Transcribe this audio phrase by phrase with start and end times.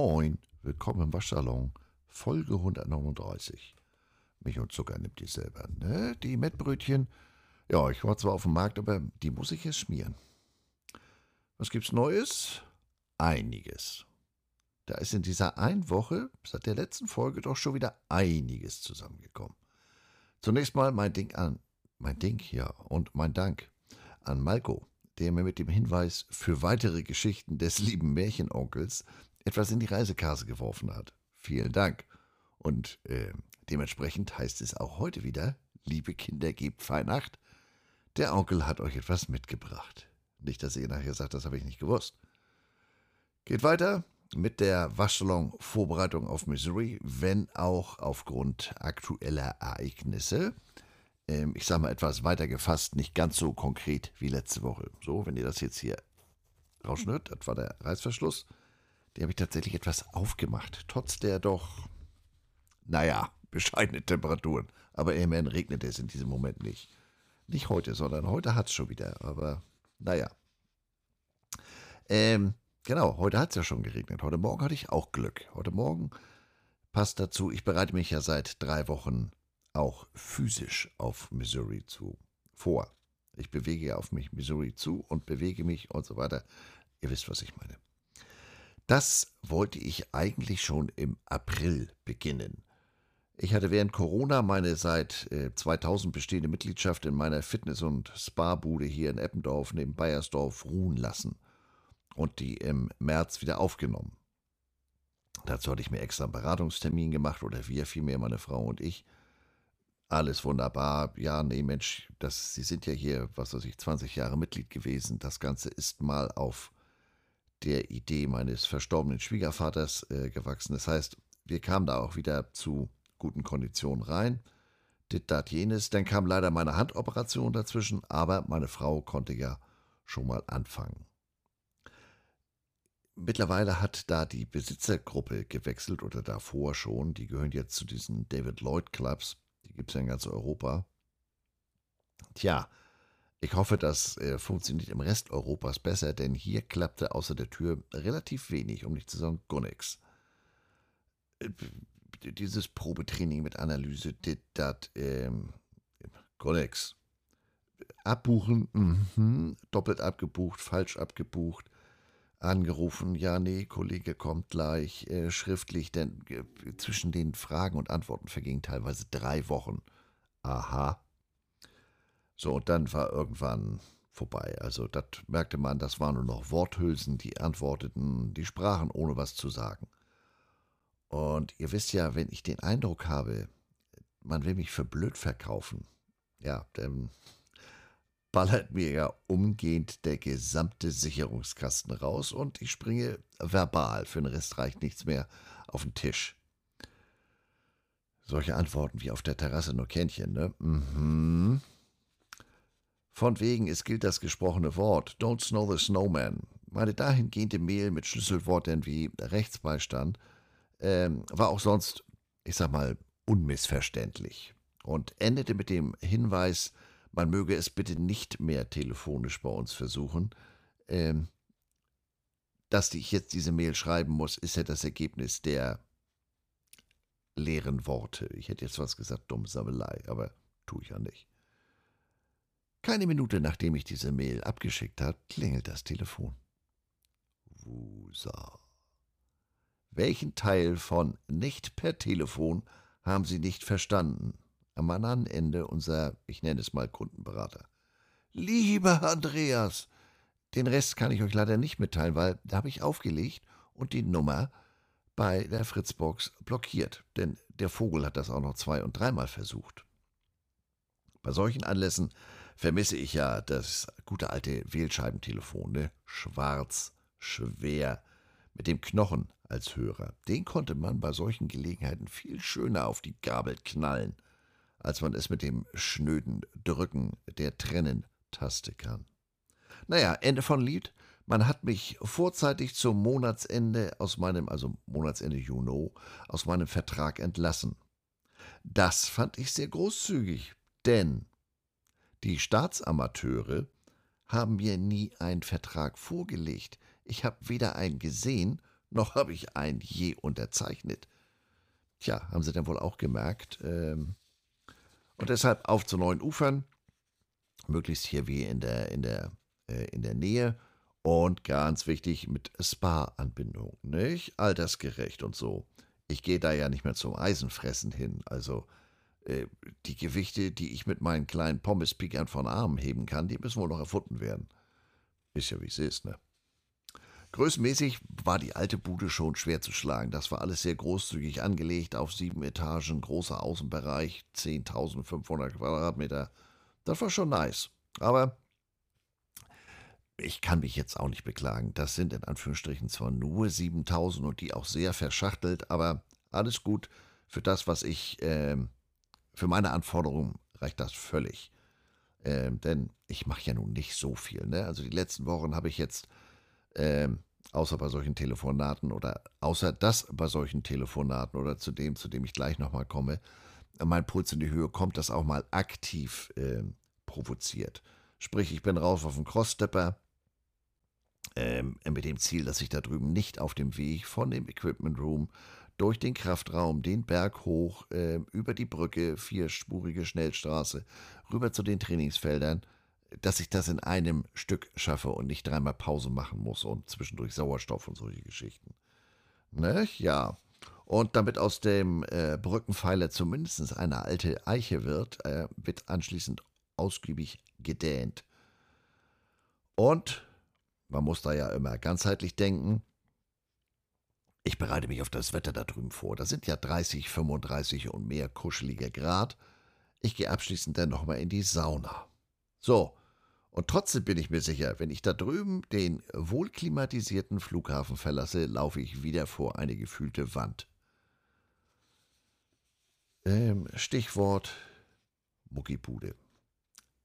[0.00, 1.72] Moin, willkommen im Waschsalon,
[2.06, 3.74] Folge 139.
[4.38, 6.14] Milch und Zucker nimmt ihr selber, ne?
[6.22, 7.08] Die Mettbrötchen,
[7.68, 10.14] ja, ich war zwar auf dem Markt, aber die muss ich jetzt schmieren.
[11.56, 12.62] Was gibt's Neues?
[13.18, 14.06] Einiges.
[14.86, 19.56] Da ist in dieser einen Woche, seit der letzten Folge, doch schon wieder einiges zusammengekommen.
[20.42, 21.58] Zunächst mal mein Ding an,
[21.98, 23.68] mein Ding, ja, und mein Dank
[24.22, 24.86] an Malko,
[25.18, 29.04] der mir mit dem Hinweis für weitere Geschichten des lieben Märchenonkels
[29.44, 31.12] etwas in die Reisekase geworfen hat.
[31.36, 32.04] Vielen Dank.
[32.58, 33.32] Und äh,
[33.70, 37.38] dementsprechend heißt es auch heute wieder, liebe Kinder, gebt Weihnacht.
[38.16, 40.08] Der Onkel hat euch etwas mitgebracht.
[40.40, 42.14] Nicht, dass ihr nachher sagt, das habe ich nicht gewusst.
[43.44, 50.54] Geht weiter mit der Waschsalon-Vorbereitung auf Missouri, wenn auch aufgrund aktueller Ereignisse.
[51.26, 54.90] Ähm, ich sage mal etwas weiter gefasst, nicht ganz so konkret wie letzte Woche.
[55.04, 55.96] So, wenn ihr das jetzt hier
[56.86, 58.46] rausschnürt, das war der Reißverschluss.
[59.18, 61.88] Die habe ich tatsächlich etwas aufgemacht, trotz der doch,
[62.84, 64.68] naja, bescheidenen Temperaturen.
[64.92, 66.88] Aber immerhin regnet es in diesem Moment nicht.
[67.48, 69.20] Nicht heute, sondern heute hat es schon wieder.
[69.20, 69.64] Aber
[69.98, 70.30] naja.
[72.08, 74.22] Ähm, genau, heute hat es ja schon geregnet.
[74.22, 75.48] Heute Morgen hatte ich auch Glück.
[75.52, 76.10] Heute Morgen
[76.92, 79.32] passt dazu, ich bereite mich ja seit drei Wochen
[79.72, 82.16] auch physisch auf Missouri zu
[82.54, 82.88] vor.
[83.36, 86.44] Ich bewege auf mich Missouri zu und bewege mich und so weiter.
[87.00, 87.78] Ihr wisst, was ich meine.
[88.88, 92.64] Das wollte ich eigentlich schon im April beginnen.
[93.36, 98.86] Ich hatte während Corona meine seit 2000 äh, bestehende Mitgliedschaft in meiner Fitness- und Spa-Bude
[98.86, 101.36] hier in Eppendorf neben Bayersdorf ruhen lassen
[102.14, 104.16] und die im März wieder aufgenommen.
[105.44, 109.04] Dazu hatte ich mir extra einen Beratungstermin gemacht oder wir vielmehr, meine Frau und ich.
[110.08, 111.12] Alles wunderbar.
[111.18, 115.18] Ja, nee, Mensch, das, Sie sind ja hier, was weiß ich, 20 Jahre Mitglied gewesen.
[115.18, 116.72] Das Ganze ist mal auf
[117.64, 120.74] der Idee meines verstorbenen Schwiegervaters äh, gewachsen.
[120.74, 124.40] Das heißt, wir kamen da auch wieder zu guten Konditionen rein.
[125.10, 125.90] Dit, dat, jenes.
[125.90, 129.58] Dann kam leider meine Handoperation dazwischen, aber meine Frau konnte ja
[130.04, 131.06] schon mal anfangen.
[133.14, 137.14] Mittlerweile hat da die Besitzergruppe gewechselt oder davor schon.
[137.14, 139.38] Die gehören jetzt zu diesen David Lloyd Clubs.
[139.64, 140.86] Die gibt es ja in ganz Europa.
[142.34, 142.68] Tja,
[143.40, 147.82] ich hoffe, das äh, funktioniert im Rest Europas besser, denn hier klappte außer der Tür
[147.94, 150.00] relativ wenig, um nicht zu sagen gar nichts.
[151.38, 151.50] Äh,
[152.22, 154.14] dieses Probetraining mit Analyse,
[154.54, 155.52] das, ähm,
[156.38, 156.96] gar nichts.
[158.02, 161.70] Abbuchen, mh, doppelt abgebucht, falsch abgebucht,
[162.40, 166.42] angerufen, ja, nee, Kollege kommt gleich, äh, schriftlich, denn äh,
[166.76, 169.82] zwischen den Fragen und Antworten vergingen teilweise drei Wochen.
[170.42, 171.00] Aha,
[172.38, 173.80] so, und dann war irgendwann
[174.12, 174.56] vorbei.
[174.60, 179.34] Also, das merkte man, das waren nur noch Worthülsen, die antworteten, die sprachen, ohne was
[179.34, 179.88] zu sagen.
[181.08, 183.48] Und ihr wisst ja, wenn ich den Eindruck habe,
[184.20, 185.86] man will mich für blöd verkaufen,
[186.38, 187.10] ja, dann
[188.30, 194.04] ballert mir ja umgehend der gesamte Sicherungskasten raus und ich springe verbal.
[194.04, 195.26] Für den Rest reicht nichts mehr
[195.66, 196.36] auf den Tisch.
[198.22, 200.54] Solche Antworten wie auf der Terrasse nur Kännchen, ne?
[200.60, 201.62] Mhm.
[203.18, 205.16] Von wegen, es gilt das gesprochene Wort.
[205.18, 206.38] Don't snow the snowman.
[206.70, 210.20] Meine dahingehende Mail mit Schlüsselworten wie Rechtsbeistand
[210.78, 212.04] ähm, war auch sonst,
[212.44, 212.96] ich sag mal,
[213.26, 216.72] unmissverständlich und endete mit dem Hinweis,
[217.10, 220.30] man möge es bitte nicht mehr telefonisch bei uns versuchen.
[220.86, 221.26] Ähm,
[222.70, 225.80] dass ich jetzt diese Mail schreiben muss, ist ja das Ergebnis der
[227.34, 228.26] leeren Worte.
[228.34, 230.30] Ich hätte jetzt was gesagt, dumm Sammelei, aber
[230.66, 231.26] tue ich ja nicht.
[232.82, 236.34] Keine Minute nachdem ich diese Mail abgeschickt habe, klingelt das Telefon.
[237.64, 238.58] Wusa.
[239.90, 242.62] Welchen Teil von nicht per Telefon
[243.02, 244.38] haben Sie nicht verstanden?
[244.74, 247.68] Am anderen Ende unser, ich nenne es mal Kundenberater.
[248.32, 249.88] Lieber Andreas,
[250.54, 253.42] den Rest kann ich euch leider nicht mitteilen, weil da habe ich aufgelegt
[253.74, 254.52] und die Nummer
[255.16, 259.84] bei der Fritzbox blockiert, denn der Vogel hat das auch noch zwei- und dreimal versucht.
[261.22, 262.10] Bei solchen Anlässen
[262.56, 265.90] vermisse ich ja das gute alte Wählscheibentelefon, ne?
[266.04, 268.02] Schwarz, schwer,
[268.54, 270.14] mit dem Knochen als Hörer.
[270.26, 274.16] Den konnte man bei solchen Gelegenheiten viel schöner auf die Gabel knallen,
[274.78, 279.06] als man es mit dem schnöden Drücken der Trennen-Taste kann.
[279.86, 280.92] Naja, Ende von Lied.
[281.26, 285.90] Man hat mich vorzeitig zum Monatsende aus meinem, also Monatsende Juni,
[286.26, 287.76] aus meinem Vertrag entlassen.
[288.64, 290.54] Das fand ich sehr großzügig,
[290.88, 291.26] denn
[292.24, 293.68] die Staatsamateure
[294.26, 296.78] haben mir nie einen Vertrag vorgelegt.
[297.04, 301.08] Ich habe weder einen gesehen noch habe ich einen je unterzeichnet.
[302.00, 303.58] Tja, haben sie dann wohl auch gemerkt.
[303.62, 304.14] Ähm,
[305.16, 306.64] und deshalb auf zu neuen Ufern,
[307.66, 309.32] möglichst hier wie in der, in der,
[309.66, 310.56] äh, in der Nähe
[311.02, 314.38] und ganz wichtig mit Spa-Anbindung, nicht?
[314.38, 315.66] Altersgerecht und so.
[316.06, 318.66] Ich gehe da ja nicht mehr zum Eisenfressen hin, also
[319.28, 319.46] äh,
[319.86, 323.68] die Gewichte, die ich mit meinen kleinen Pommes-Pikern von Armen heben kann, die müssen wohl
[323.68, 324.48] noch erfunden werden.
[325.34, 326.18] Ist ja wie es ist, ne?
[327.32, 330.10] Größenmäßig war die alte Bude schon schwer zu schlagen.
[330.10, 336.30] Das war alles sehr großzügig angelegt, auf sieben Etagen, großer Außenbereich, 10.500 Quadratmeter.
[336.84, 337.68] Das war schon nice.
[338.00, 338.38] Aber
[340.16, 341.74] ich kann mich jetzt auch nicht beklagen.
[341.74, 346.88] Das sind in Anführungsstrichen zwar nur 7000 und die auch sehr verschachtelt, aber alles gut.
[347.26, 348.56] Für das, was ich, äh,
[349.38, 351.52] für meine Anforderungen reicht das völlig.
[352.24, 354.44] Äh, denn ich mache ja nun nicht so viel.
[354.46, 354.64] Ne?
[354.64, 356.08] Also die letzten Wochen habe ich jetzt
[356.74, 357.20] ähm,
[357.52, 362.24] außer bei solchen Telefonaten oder außer das bei solchen Telefonaten oder zu dem, zu dem
[362.24, 363.20] ich gleich nochmal komme,
[363.82, 366.64] mein Puls in die Höhe kommt, das auch mal aktiv äh,
[367.06, 367.82] provoziert.
[368.18, 370.00] Sprich, ich bin raus auf den Crossstepper
[371.36, 374.98] ähm, mit dem Ziel, dass ich da drüben nicht auf dem Weg von dem Equipment
[374.98, 375.28] Room
[375.78, 380.84] durch den Kraftraum, den Berg hoch, äh, über die Brücke, vierspurige Schnellstraße,
[381.32, 382.62] rüber zu den Trainingsfeldern
[383.20, 387.34] dass ich das in einem Stück schaffe und nicht dreimal Pause machen muss und zwischendurch
[387.34, 388.74] Sauerstoff und solche Geschichten.
[389.50, 389.88] Ne?
[389.96, 390.36] Ja.
[390.84, 396.42] Und damit aus dem äh, Brückenpfeiler zumindest eine alte Eiche wird, äh, wird anschließend
[396.76, 398.24] ausgiebig gedähnt.
[399.74, 400.26] Und
[400.88, 402.82] man muss da ja immer ganzheitlich denken.
[404.44, 406.16] Ich bereite mich auf das Wetter da drüben vor.
[406.16, 409.36] Da sind ja 30, 35 und mehr kuschelige Grad.
[410.00, 412.06] Ich gehe abschließend dann nochmal in die Sauna.
[412.60, 412.96] So,
[413.50, 418.80] und trotzdem bin ich mir sicher, wenn ich da drüben den wohlklimatisierten Flughafen verlasse, laufe
[418.80, 420.68] ich wieder vor eine gefühlte Wand.
[423.24, 424.52] Ähm, Stichwort
[425.50, 426.14] Muckibude.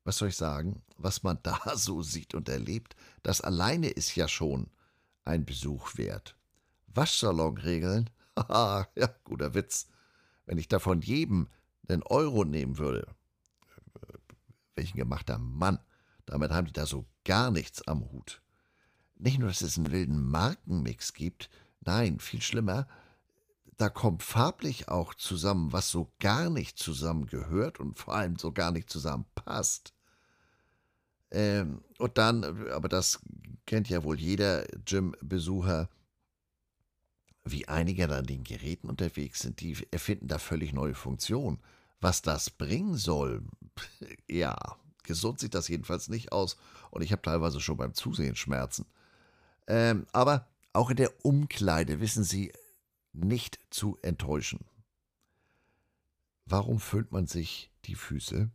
[0.03, 0.83] Was soll ich sagen?
[0.97, 4.69] Was man da so sieht und erlebt, das alleine ist ja schon
[5.25, 6.35] ein Besuch wert.
[6.95, 8.09] Waschsalonregeln?
[8.37, 9.87] Haha, ja, guter Witz.
[10.45, 11.47] Wenn ich davon jedem
[11.87, 13.07] einen Euro nehmen würde,
[14.75, 15.79] welchen gemachter Mann.
[16.25, 18.41] Damit haben die da so gar nichts am Hut.
[19.15, 21.49] Nicht nur, dass es einen wilden Markenmix gibt,
[21.81, 22.87] nein, viel schlimmer,
[23.77, 28.71] da kommt farblich auch zusammen, was so gar nicht zusammengehört und vor allem so gar
[28.71, 29.93] nicht zusammenpasst.
[31.31, 33.19] Ähm, und dann, aber das
[33.65, 35.89] kennt ja wohl jeder Gym-Besucher,
[37.45, 41.59] wie einige an den Geräten unterwegs sind, die erfinden da völlig neue Funktionen.
[41.99, 43.43] Was das bringen soll,
[44.27, 44.55] ja,
[45.03, 46.57] gesund sieht das jedenfalls nicht aus.
[46.91, 48.85] Und ich habe teilweise schon beim Zusehen Schmerzen.
[49.67, 52.51] Ähm, aber auch in der Umkleide wissen Sie
[53.13, 54.65] nicht zu enttäuschen.
[56.45, 58.49] Warum füllt man sich die Füße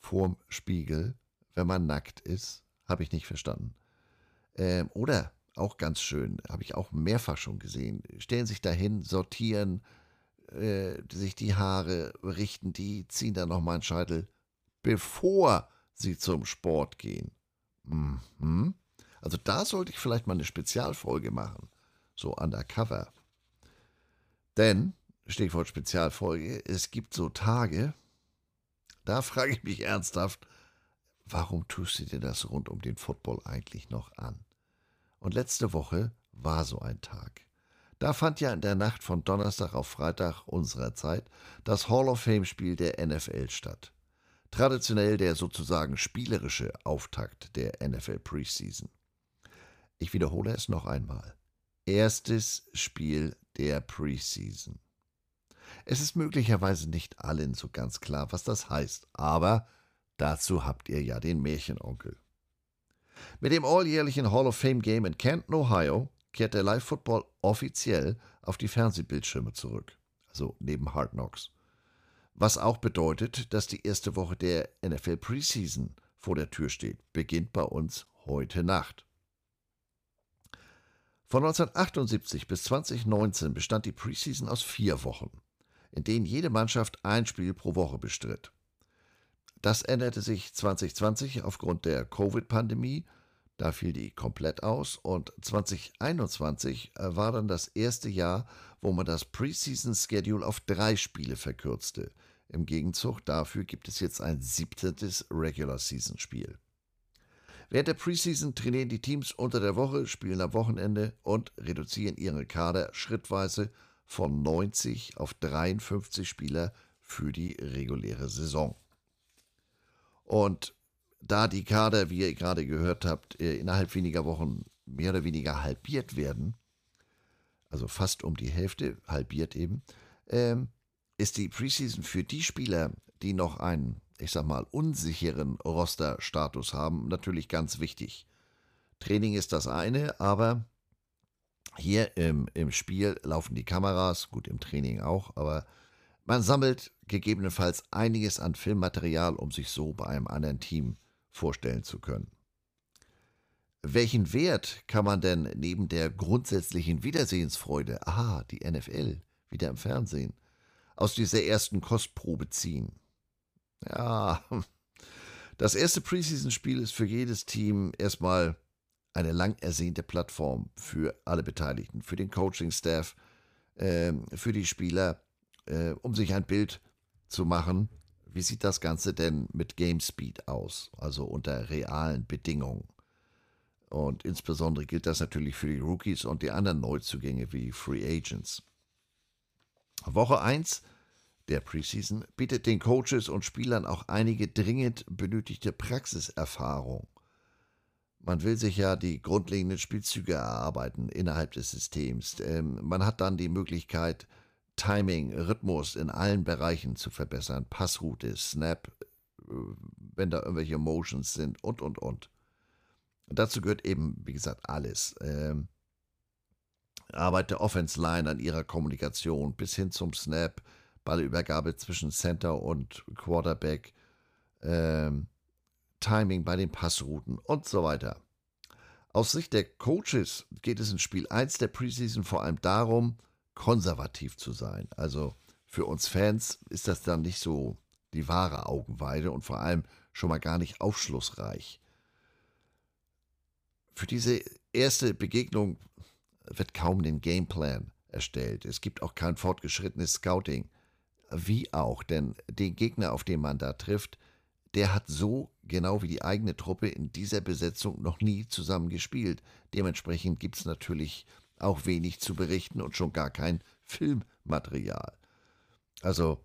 [0.00, 1.14] vorm Spiegel,
[1.54, 2.62] wenn man nackt ist?
[2.86, 3.74] Habe ich nicht verstanden.
[4.54, 8.02] Ähm, oder auch ganz schön, habe ich auch mehrfach schon gesehen.
[8.18, 9.82] Stellen sich dahin, sortieren,
[10.52, 14.28] äh, sich die Haare richten, die ziehen dann nochmal einen Scheitel,
[14.82, 17.30] bevor sie zum Sport gehen.
[17.84, 18.74] Mhm.
[19.20, 21.68] Also da sollte ich vielleicht mal eine Spezialfolge machen,
[22.14, 23.12] so undercover.
[24.56, 24.94] Denn,
[25.26, 27.94] Stichwort Spezialfolge, es gibt so Tage,
[29.04, 30.46] da frage ich mich ernsthaft,
[31.24, 34.45] warum tust du dir das rund um den Football eigentlich noch an?
[35.26, 37.46] Und letzte Woche war so ein Tag.
[37.98, 41.28] Da fand ja in der Nacht von Donnerstag auf Freitag unserer Zeit
[41.64, 43.92] das Hall of Fame Spiel der NFL statt.
[44.52, 48.88] Traditionell der sozusagen spielerische Auftakt der NFL Preseason.
[49.98, 51.34] Ich wiederhole es noch einmal.
[51.86, 54.78] Erstes Spiel der Preseason.
[55.86, 59.66] Es ist möglicherweise nicht allen so ganz klar, was das heißt, aber
[60.18, 62.16] dazu habt ihr ja den Märchenonkel.
[63.40, 68.58] Mit dem alljährlichen Hall of Fame Game in Canton, Ohio, kehrt der Live-Football offiziell auf
[68.58, 69.98] die Fernsehbildschirme zurück.
[70.28, 71.50] Also neben Hard Knocks.
[72.34, 76.98] Was auch bedeutet, dass die erste Woche der NFL Preseason vor der Tür steht.
[77.12, 79.06] Beginnt bei uns heute Nacht.
[81.28, 85.30] Von 1978 bis 2019 bestand die Preseason aus vier Wochen,
[85.90, 88.52] in denen jede Mannschaft ein Spiel pro Woche bestritt.
[89.62, 93.04] Das änderte sich 2020 aufgrund der Covid-Pandemie,
[93.56, 98.46] da fiel die komplett aus und 2021 war dann das erste Jahr,
[98.82, 102.12] wo man das Preseason-Schedule auf drei Spiele verkürzte–
[102.48, 106.58] im Gegenzug dafür gibt es jetzt ein siebtes Regular Season Spiel.
[107.68, 112.46] Während der Preseason trainieren die Teams unter der Woche, spielen am Wochenende und reduzieren ihre
[112.46, 113.72] Kader schrittweise
[114.04, 118.76] von 90 auf 53 Spieler für die reguläre Saison.
[120.26, 120.74] Und
[121.20, 125.62] da die Kader, wie ihr gerade gehört habt, äh, innerhalb weniger Wochen mehr oder weniger
[125.62, 126.54] halbiert werden,
[127.70, 129.82] also fast um die Hälfte, halbiert eben,
[130.28, 130.68] ähm,
[131.16, 132.92] ist die Preseason für die Spieler,
[133.22, 138.26] die noch einen, ich sag mal, unsicheren Roster-Status haben, natürlich ganz wichtig.
[138.98, 140.64] Training ist das eine, aber
[141.76, 145.66] hier im, im Spiel laufen die Kameras, gut im Training auch, aber
[146.24, 150.96] man sammelt gegebenenfalls einiges an Filmmaterial, um sich so bei einem anderen Team
[151.30, 152.30] vorstellen zu können.
[153.82, 159.20] Welchen Wert kann man denn neben der grundsätzlichen Wiedersehensfreude, aha, die NFL,
[159.50, 160.34] wieder im Fernsehen,
[160.96, 162.92] aus dieser ersten Kostprobe ziehen?
[163.88, 164.42] Ja,
[165.58, 168.56] das erste Preseason-Spiel ist für jedes Team erstmal
[169.12, 173.14] eine lang ersehnte Plattform für alle Beteiligten, für den Coaching-Staff,
[173.76, 175.22] äh, für die Spieler,
[175.66, 176.80] äh, um sich ein Bild
[177.28, 177.88] zu machen,
[178.26, 182.84] wie sieht das Ganze denn mit Game Speed aus, also unter realen Bedingungen.
[183.88, 188.62] Und insbesondere gilt das natürlich für die Rookies und die anderen Neuzugänge wie Free Agents.
[190.04, 190.82] Woche 1
[191.48, 197.06] der Preseason bietet den Coaches und Spielern auch einige dringend benötigte Praxiserfahrung.
[198.18, 202.40] Man will sich ja die grundlegenden Spielzüge erarbeiten innerhalb des Systems.
[202.40, 204.26] Ähm, man hat dann die Möglichkeit,
[204.76, 207.66] Timing, Rhythmus in allen Bereichen zu verbessern.
[207.68, 208.92] Passroute, Snap,
[209.48, 209.52] äh,
[210.14, 212.30] wenn da irgendwelche Motions sind und, und, und.
[213.26, 215.14] Und dazu gehört eben, wie gesagt, alles.
[215.20, 215.68] Ähm,
[217.12, 220.62] Arbeit der Offense Line an ihrer Kommunikation bis hin zum Snap,
[221.04, 223.94] Ballübergabe zwischen Center und Quarterback,
[224.62, 225.28] ähm,
[226.00, 228.20] Timing bei den Passrouten und so weiter.
[229.12, 233.16] Aus Sicht der Coaches geht es in Spiel 1 der Preseason vor allem darum,
[233.56, 234.86] konservativ zu sein.
[234.96, 235.34] Also
[235.66, 237.76] für uns Fans ist das dann nicht so
[238.14, 239.82] die wahre Augenweide und vor allem
[240.12, 241.80] schon mal gar nicht aufschlussreich.
[243.96, 244.40] Für diese
[244.72, 245.78] erste Begegnung
[246.44, 248.64] wird kaum den Gameplan erstellt.
[248.64, 250.68] Es gibt auch kein fortgeschrittenes Scouting.
[251.30, 254.18] Wie auch, denn den Gegner, auf den man da trifft,
[254.74, 259.42] der hat so genau wie die eigene Truppe in dieser Besetzung noch nie zusammen gespielt.
[259.74, 261.26] Dementsprechend gibt es natürlich
[261.58, 265.12] auch wenig zu berichten und schon gar kein Filmmaterial.
[266.02, 266.44] Also,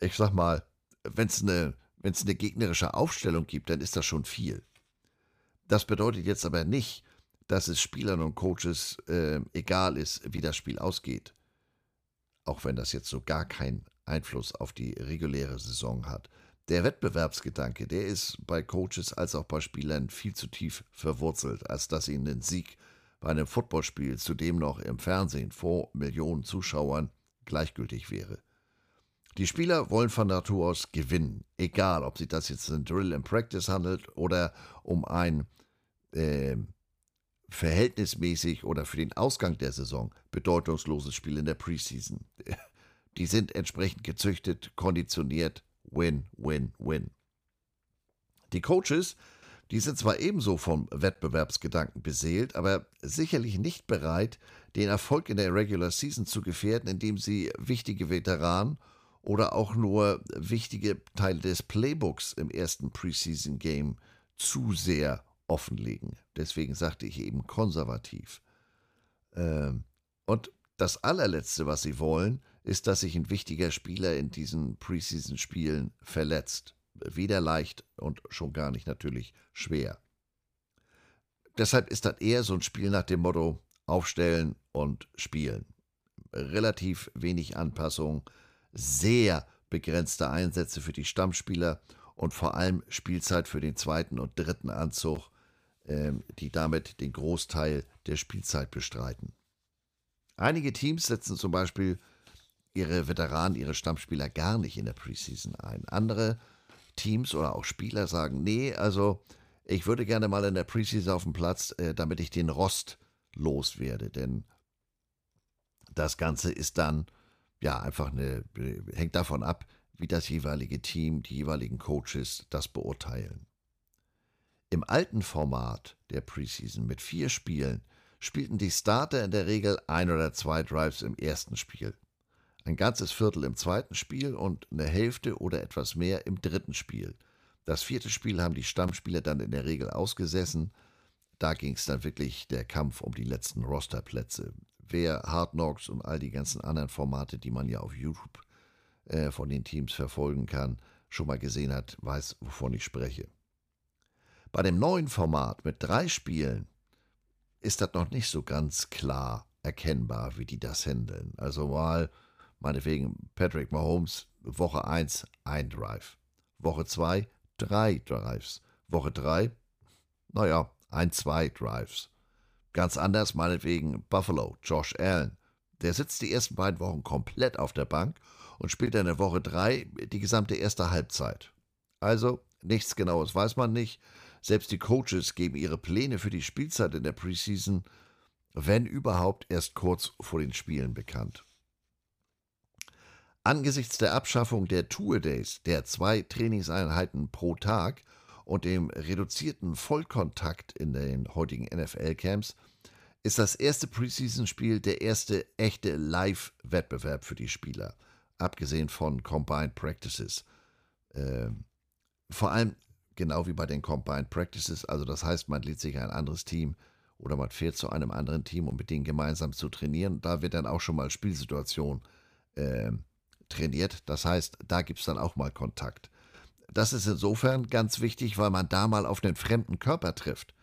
[0.00, 0.64] ich sag mal,
[1.04, 4.62] wenn es eine, wenn's eine gegnerische Aufstellung gibt, dann ist das schon viel.
[5.68, 7.04] Das bedeutet jetzt aber nicht,
[7.46, 11.34] dass es Spielern und Coaches äh, egal ist, wie das Spiel ausgeht.
[12.44, 16.28] Auch wenn das jetzt so gar keinen Einfluss auf die reguläre Saison hat.
[16.68, 21.88] Der Wettbewerbsgedanke, der ist bei Coaches als auch bei Spielern viel zu tief verwurzelt, als
[21.88, 22.76] dass ihnen ein Sieg
[23.20, 27.10] bei einem Footballspiel, zudem noch im Fernsehen vor Millionen Zuschauern,
[27.44, 28.42] gleichgültig wäre.
[29.38, 33.24] Die Spieler wollen von Natur aus gewinnen, egal ob sich das jetzt in Drill and
[33.24, 35.46] Practice handelt oder um ein
[36.12, 36.56] äh,
[37.48, 42.24] verhältnismäßig oder für den Ausgang der Saison bedeutungsloses Spiel in der Preseason.
[43.18, 47.10] Die sind entsprechend gezüchtet, konditioniert, win, win, win.
[48.52, 49.16] Die Coaches,
[49.70, 54.38] die sind zwar ebenso vom Wettbewerbsgedanken beseelt, aber sicherlich nicht bereit,
[54.76, 58.78] den Erfolg in der Regular Season zu gefährden, indem sie wichtige Veteranen
[59.22, 63.96] oder auch nur wichtige Teile des Playbooks im ersten Preseason Game
[64.38, 66.16] zu sehr offenlegen.
[66.36, 68.40] Deswegen sagte ich eben konservativ.
[69.34, 69.84] Ähm,
[70.26, 75.92] und das allerletzte, was sie wollen, ist, dass sich ein wichtiger Spieler in diesen Preseason-Spielen
[76.02, 76.74] verletzt.
[77.04, 79.98] Weder leicht und schon gar nicht natürlich schwer.
[81.58, 85.66] Deshalb ist das eher so ein Spiel nach dem Motto aufstellen und spielen.
[86.32, 88.28] Relativ wenig Anpassung,
[88.72, 91.80] sehr begrenzte Einsätze für die Stammspieler
[92.14, 95.30] und vor allem Spielzeit für den zweiten und dritten Anzug
[95.90, 99.32] ähm, die damit den Großteil der Spielzeit bestreiten.
[100.36, 101.98] Einige Teams setzen zum Beispiel
[102.74, 105.84] ihre Veteranen, ihre Stammspieler gar nicht in der Preseason ein.
[105.88, 106.38] Andere
[106.96, 109.22] Teams oder auch Spieler sagen, nee, also
[109.64, 112.98] ich würde gerne mal in der Preseason auf dem Platz, äh, damit ich den Rost
[113.34, 114.44] loswerde, denn
[115.94, 117.06] das Ganze ist dann
[117.60, 118.44] ja einfach eine,
[118.94, 119.66] hängt davon ab,
[119.98, 123.46] wie das jeweilige Team, die jeweiligen Coaches das beurteilen.
[124.70, 127.82] Im alten Format der Preseason mit vier Spielen
[128.18, 131.94] spielten die Starter in der Regel ein oder zwei Drives im ersten Spiel,
[132.64, 137.14] ein ganzes Viertel im zweiten Spiel und eine Hälfte oder etwas mehr im dritten Spiel.
[137.64, 140.72] Das vierte Spiel haben die Stammspieler dann in der Regel ausgesessen.
[141.38, 144.52] Da ging es dann wirklich der Kampf um die letzten Rosterplätze.
[144.78, 148.40] Wer Hard Knocks und all die ganzen anderen Formate, die man ja auf YouTube
[149.06, 153.28] äh, von den Teams verfolgen kann, schon mal gesehen hat, weiß, wovon ich spreche.
[154.52, 156.66] Bei dem neuen Format mit drei Spielen
[157.60, 161.34] ist das noch nicht so ganz klar erkennbar, wie die das handeln.
[161.36, 162.10] Also mal,
[162.60, 166.16] meinetwegen, Patrick Mahomes, Woche 1 ein Drive,
[166.58, 167.28] Woche 2
[167.60, 169.50] drei Drives, Woche 3,
[170.32, 172.08] naja, ein, zwei Drives.
[172.72, 175.36] Ganz anders meinetwegen Buffalo, Josh Allen.
[175.82, 178.18] Der sitzt die ersten beiden Wochen komplett auf der Bank
[178.58, 181.52] und spielt in der Woche 3 die gesamte erste Halbzeit.
[182.00, 184.00] Also nichts Genaues weiß man nicht.
[184.42, 187.84] Selbst die Coaches geben ihre Pläne für die Spielzeit in der Preseason,
[188.54, 191.44] wenn überhaupt, erst kurz vor den Spielen bekannt.
[193.42, 198.02] Angesichts der Abschaffung der Tour-Days, der zwei Trainingseinheiten pro Tag
[198.44, 202.54] und dem reduzierten Vollkontakt in den heutigen NFL-Camps,
[203.22, 207.94] ist das erste Preseason-Spiel der erste echte Live-Wettbewerb für die Spieler,
[208.38, 210.44] abgesehen von Combined Practices.
[211.14, 211.64] Ähm,
[212.30, 212.76] vor allem
[213.16, 214.84] genau wie bei den Combined Practices.
[214.84, 216.76] Also das heißt, man lädt sich ein anderes Team
[217.18, 220.20] oder man fährt zu einem anderen Team, um mit denen gemeinsam zu trainieren.
[220.20, 222.02] Da wird dann auch schon mal Spielsituation
[222.54, 222.92] äh,
[223.50, 223.98] trainiert.
[224.06, 226.10] Das heißt, da gibt es dann auch mal Kontakt.
[226.72, 230.54] Das ist insofern ganz wichtig, weil man da mal auf den fremden Körper trifft.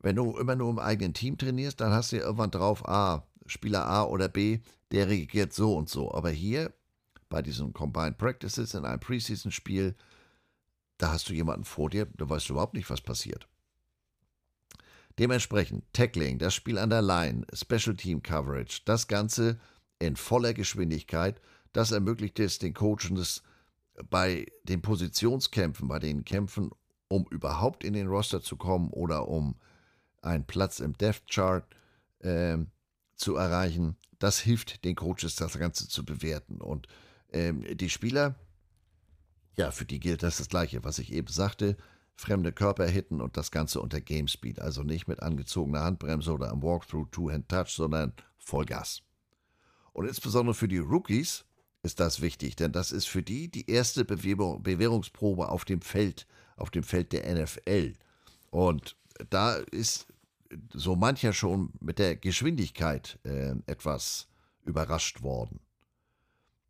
[0.00, 3.24] Wenn du immer nur im eigenen Team trainierst, dann hast du ja irgendwann drauf, ah,
[3.46, 4.60] Spieler A oder B,
[4.92, 6.12] der reagiert so und so.
[6.12, 6.72] Aber hier
[7.28, 9.94] bei diesen Combined Practices in einem Preseason-Spiel
[11.02, 13.48] da hast du jemanden vor dir, da weißt du überhaupt nicht, was passiert.
[15.18, 19.58] Dementsprechend Tackling, das Spiel an der Line, Special Team Coverage, das Ganze
[19.98, 21.40] in voller Geschwindigkeit,
[21.72, 23.42] das ermöglicht es den Coaches
[24.10, 26.70] bei den Positionskämpfen, bei den Kämpfen,
[27.08, 29.56] um überhaupt in den Roster zu kommen oder um
[30.22, 31.66] einen Platz im Depth Chart
[32.20, 32.58] äh,
[33.16, 33.96] zu erreichen.
[34.18, 36.60] Das hilft den Coaches, das Ganze zu bewerten.
[36.60, 36.86] Und
[37.32, 38.36] ähm, die Spieler
[39.56, 41.76] ja, für die gilt das das Gleiche, was ich eben sagte.
[42.14, 44.60] Fremde Körper hitten und das Ganze unter Game Speed.
[44.60, 49.02] Also nicht mit angezogener Handbremse oder am Walkthrough Two-Hand-Touch, sondern Vollgas.
[49.92, 51.44] Und insbesondere für die Rookies
[51.82, 56.70] ist das wichtig, denn das ist für die die erste Bewährungsprobe auf dem Feld, auf
[56.70, 57.94] dem Feld der NFL.
[58.50, 58.96] Und
[59.30, 60.06] da ist
[60.72, 64.28] so mancher schon mit der Geschwindigkeit äh, etwas
[64.64, 65.60] überrascht worden.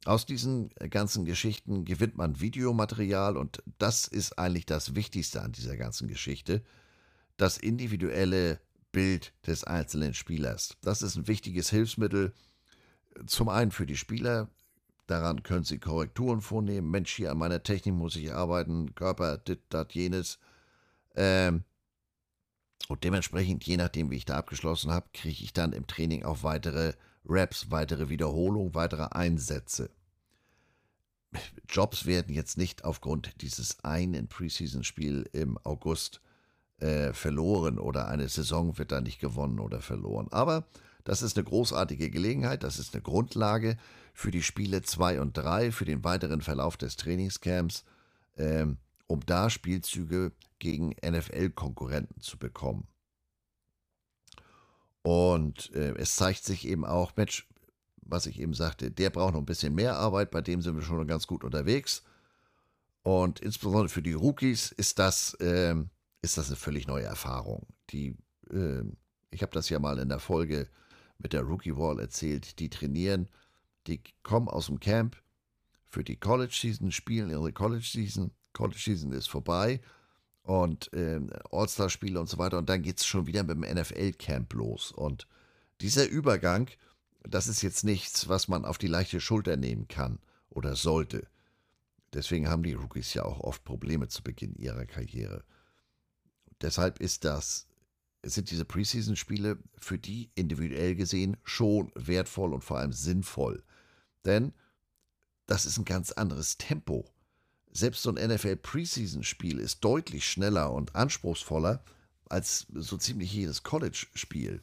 [0.05, 5.77] Aus diesen ganzen Geschichten gewinnt man Videomaterial und das ist eigentlich das Wichtigste an dieser
[5.77, 6.63] ganzen Geschichte.
[7.37, 10.77] Das individuelle Bild des einzelnen Spielers.
[10.83, 12.33] Das ist ein wichtiges Hilfsmittel.
[13.27, 14.49] Zum einen für die Spieler.
[15.13, 16.91] Daran können sie Korrekturen vornehmen.
[16.91, 18.95] Mensch, hier an meiner Technik muss ich arbeiten.
[18.95, 20.39] Körper, dit, dat, jenes.
[21.15, 21.65] Ähm,
[22.89, 26.45] und dementsprechend, je nachdem, wie ich da abgeschlossen habe, kriege ich dann im Training auch
[26.45, 26.95] weitere
[27.27, 29.91] Raps, weitere Wiederholungen, weitere Einsätze.
[31.69, 36.23] Jobs werden jetzt nicht aufgrund dieses einen Preseason-Spiel im August
[36.79, 40.29] äh, verloren oder eine Saison wird da nicht gewonnen oder verloren.
[40.31, 40.65] Aber
[41.05, 43.77] das ist eine großartige Gelegenheit, das ist eine Grundlage
[44.15, 47.85] für die Spiele 2 und 3, für den weiteren Verlauf des Trainingscamps,
[48.37, 52.87] ähm, um da Spielzüge gegen NFL-Konkurrenten zu bekommen.
[55.03, 57.49] Und äh, es zeigt sich eben auch, Mensch,
[58.03, 60.83] was ich eben sagte, der braucht noch ein bisschen mehr Arbeit, bei dem sind wir
[60.83, 62.03] schon ganz gut unterwegs.
[63.03, 65.75] Und insbesondere für die Rookies ist das, äh,
[66.21, 67.67] ist das eine völlig neue Erfahrung.
[67.91, 68.17] Die,
[68.51, 68.85] äh,
[69.31, 70.69] ich habe das ja mal in der Folge
[71.23, 73.29] mit der Rookie Wall erzählt, die trainieren,
[73.87, 75.17] die kommen aus dem Camp
[75.87, 79.81] für die College Season, spielen ihre College Season, College Season ist vorbei
[80.43, 82.59] und äh, All-Star-Spiele und so weiter.
[82.59, 84.93] Und dann geht es schon wieder mit dem NFL-Camp los.
[84.93, 85.27] Und
[85.81, 86.69] dieser Übergang,
[87.23, 90.19] das ist jetzt nichts, was man auf die leichte Schulter nehmen kann
[90.51, 91.27] oder sollte.
[92.13, 95.45] Deswegen haben die Rookies ja auch oft Probleme zu Beginn ihrer Karriere.
[96.61, 97.67] Deshalb ist das,
[98.23, 103.63] sind diese Preseason-Spiele für die individuell gesehen schon wertvoll und vor allem sinnvoll.
[104.25, 104.53] Denn
[105.47, 107.05] das ist ein ganz anderes Tempo.
[107.73, 111.83] Selbst so ein NFL-Preseason-Spiel ist deutlich schneller und anspruchsvoller
[112.29, 114.63] als so ziemlich jedes College-Spiel.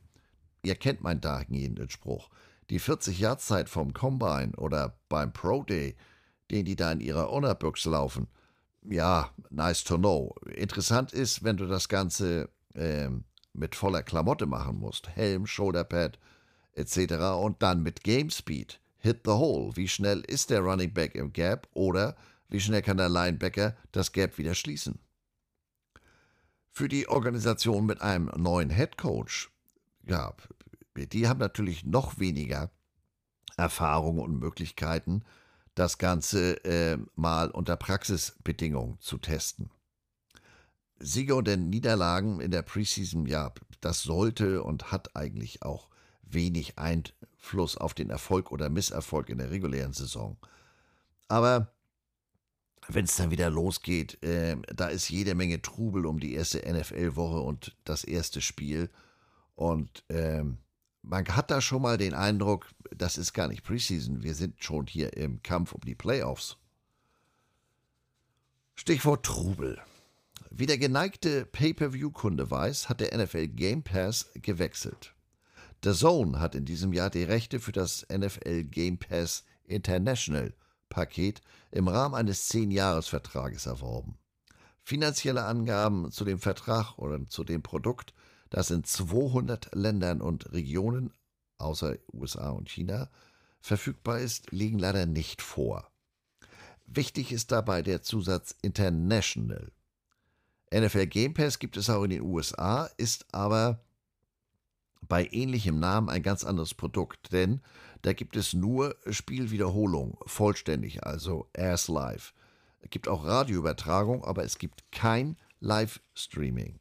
[0.63, 2.30] Ihr kennt meinen dahingehenden Spruch.
[2.69, 5.95] Die 40-Yard-Zeit vom Combine oder beim Pro Day,
[6.52, 8.28] den die da in ihrer Ownerbüchse laufen,
[8.84, 10.36] ja, nice to know.
[10.56, 13.10] Interessant ist, wenn du das Ganze äh,
[13.54, 15.10] mit voller Klamotte machen musst.
[15.10, 16.20] Helm, Shoulderpad
[16.74, 17.14] etc.
[17.42, 18.80] Und dann mit Game Speed.
[19.00, 19.76] Hit the hole.
[19.76, 22.16] Wie schnell ist der Running Back im Gap oder
[22.50, 25.00] wie schnell kann der Linebacker das Gap wieder schließen?
[26.72, 29.50] Für die Organisation mit einem neuen Head Coach,
[30.06, 30.34] ja,
[30.96, 32.72] die haben natürlich noch weniger
[33.58, 35.24] Erfahrung und Möglichkeiten,
[35.76, 39.70] das Ganze äh, mal unter Praxisbedingungen zu testen.
[41.00, 45.90] Siege und Niederlagen in der Preseason, ja, das sollte und hat eigentlich auch
[46.22, 50.38] wenig Einfluss auf den Erfolg oder Misserfolg in der regulären Saison.
[51.28, 51.74] Aber
[52.88, 57.40] wenn es dann wieder losgeht, äh, da ist jede Menge Trubel um die erste NFL-Woche
[57.40, 58.90] und das erste Spiel.
[59.56, 60.44] Und äh,
[61.02, 64.88] man hat da schon mal den Eindruck, das ist gar nicht Preseason, wir sind schon
[64.88, 66.58] hier im Kampf um die Playoffs.
[68.76, 69.80] Stichwort Trubel.
[70.49, 75.13] Wie der geneigte Pay-per-view-Kunde weiß, hat der NFL Game Pass gewechselt.
[75.84, 80.54] The Zone hat in diesem Jahr die Rechte für das NFL Game Pass International
[80.89, 84.17] Paket im Rahmen eines 10-Jahres-Vertrages erworben.
[84.84, 88.13] Finanzielle Angaben zu dem Vertrag oder zu dem Produkt,
[88.49, 91.13] das in 200 Ländern und Regionen
[91.60, 93.10] außer USA und China
[93.62, 95.91] verfügbar ist, liegen leider nicht vor.
[96.88, 99.71] Wichtig ist dabei der Zusatz International.
[100.74, 103.84] NFL Game Pass gibt es auch in den USA, ist aber
[105.08, 107.62] bei ähnlichem Namen ein ganz anderes Produkt, denn
[108.02, 112.34] da gibt es nur Spielwiederholung, vollständig, also as live.
[112.80, 116.80] Es gibt auch Radioübertragung, aber es gibt kein Live-Streaming.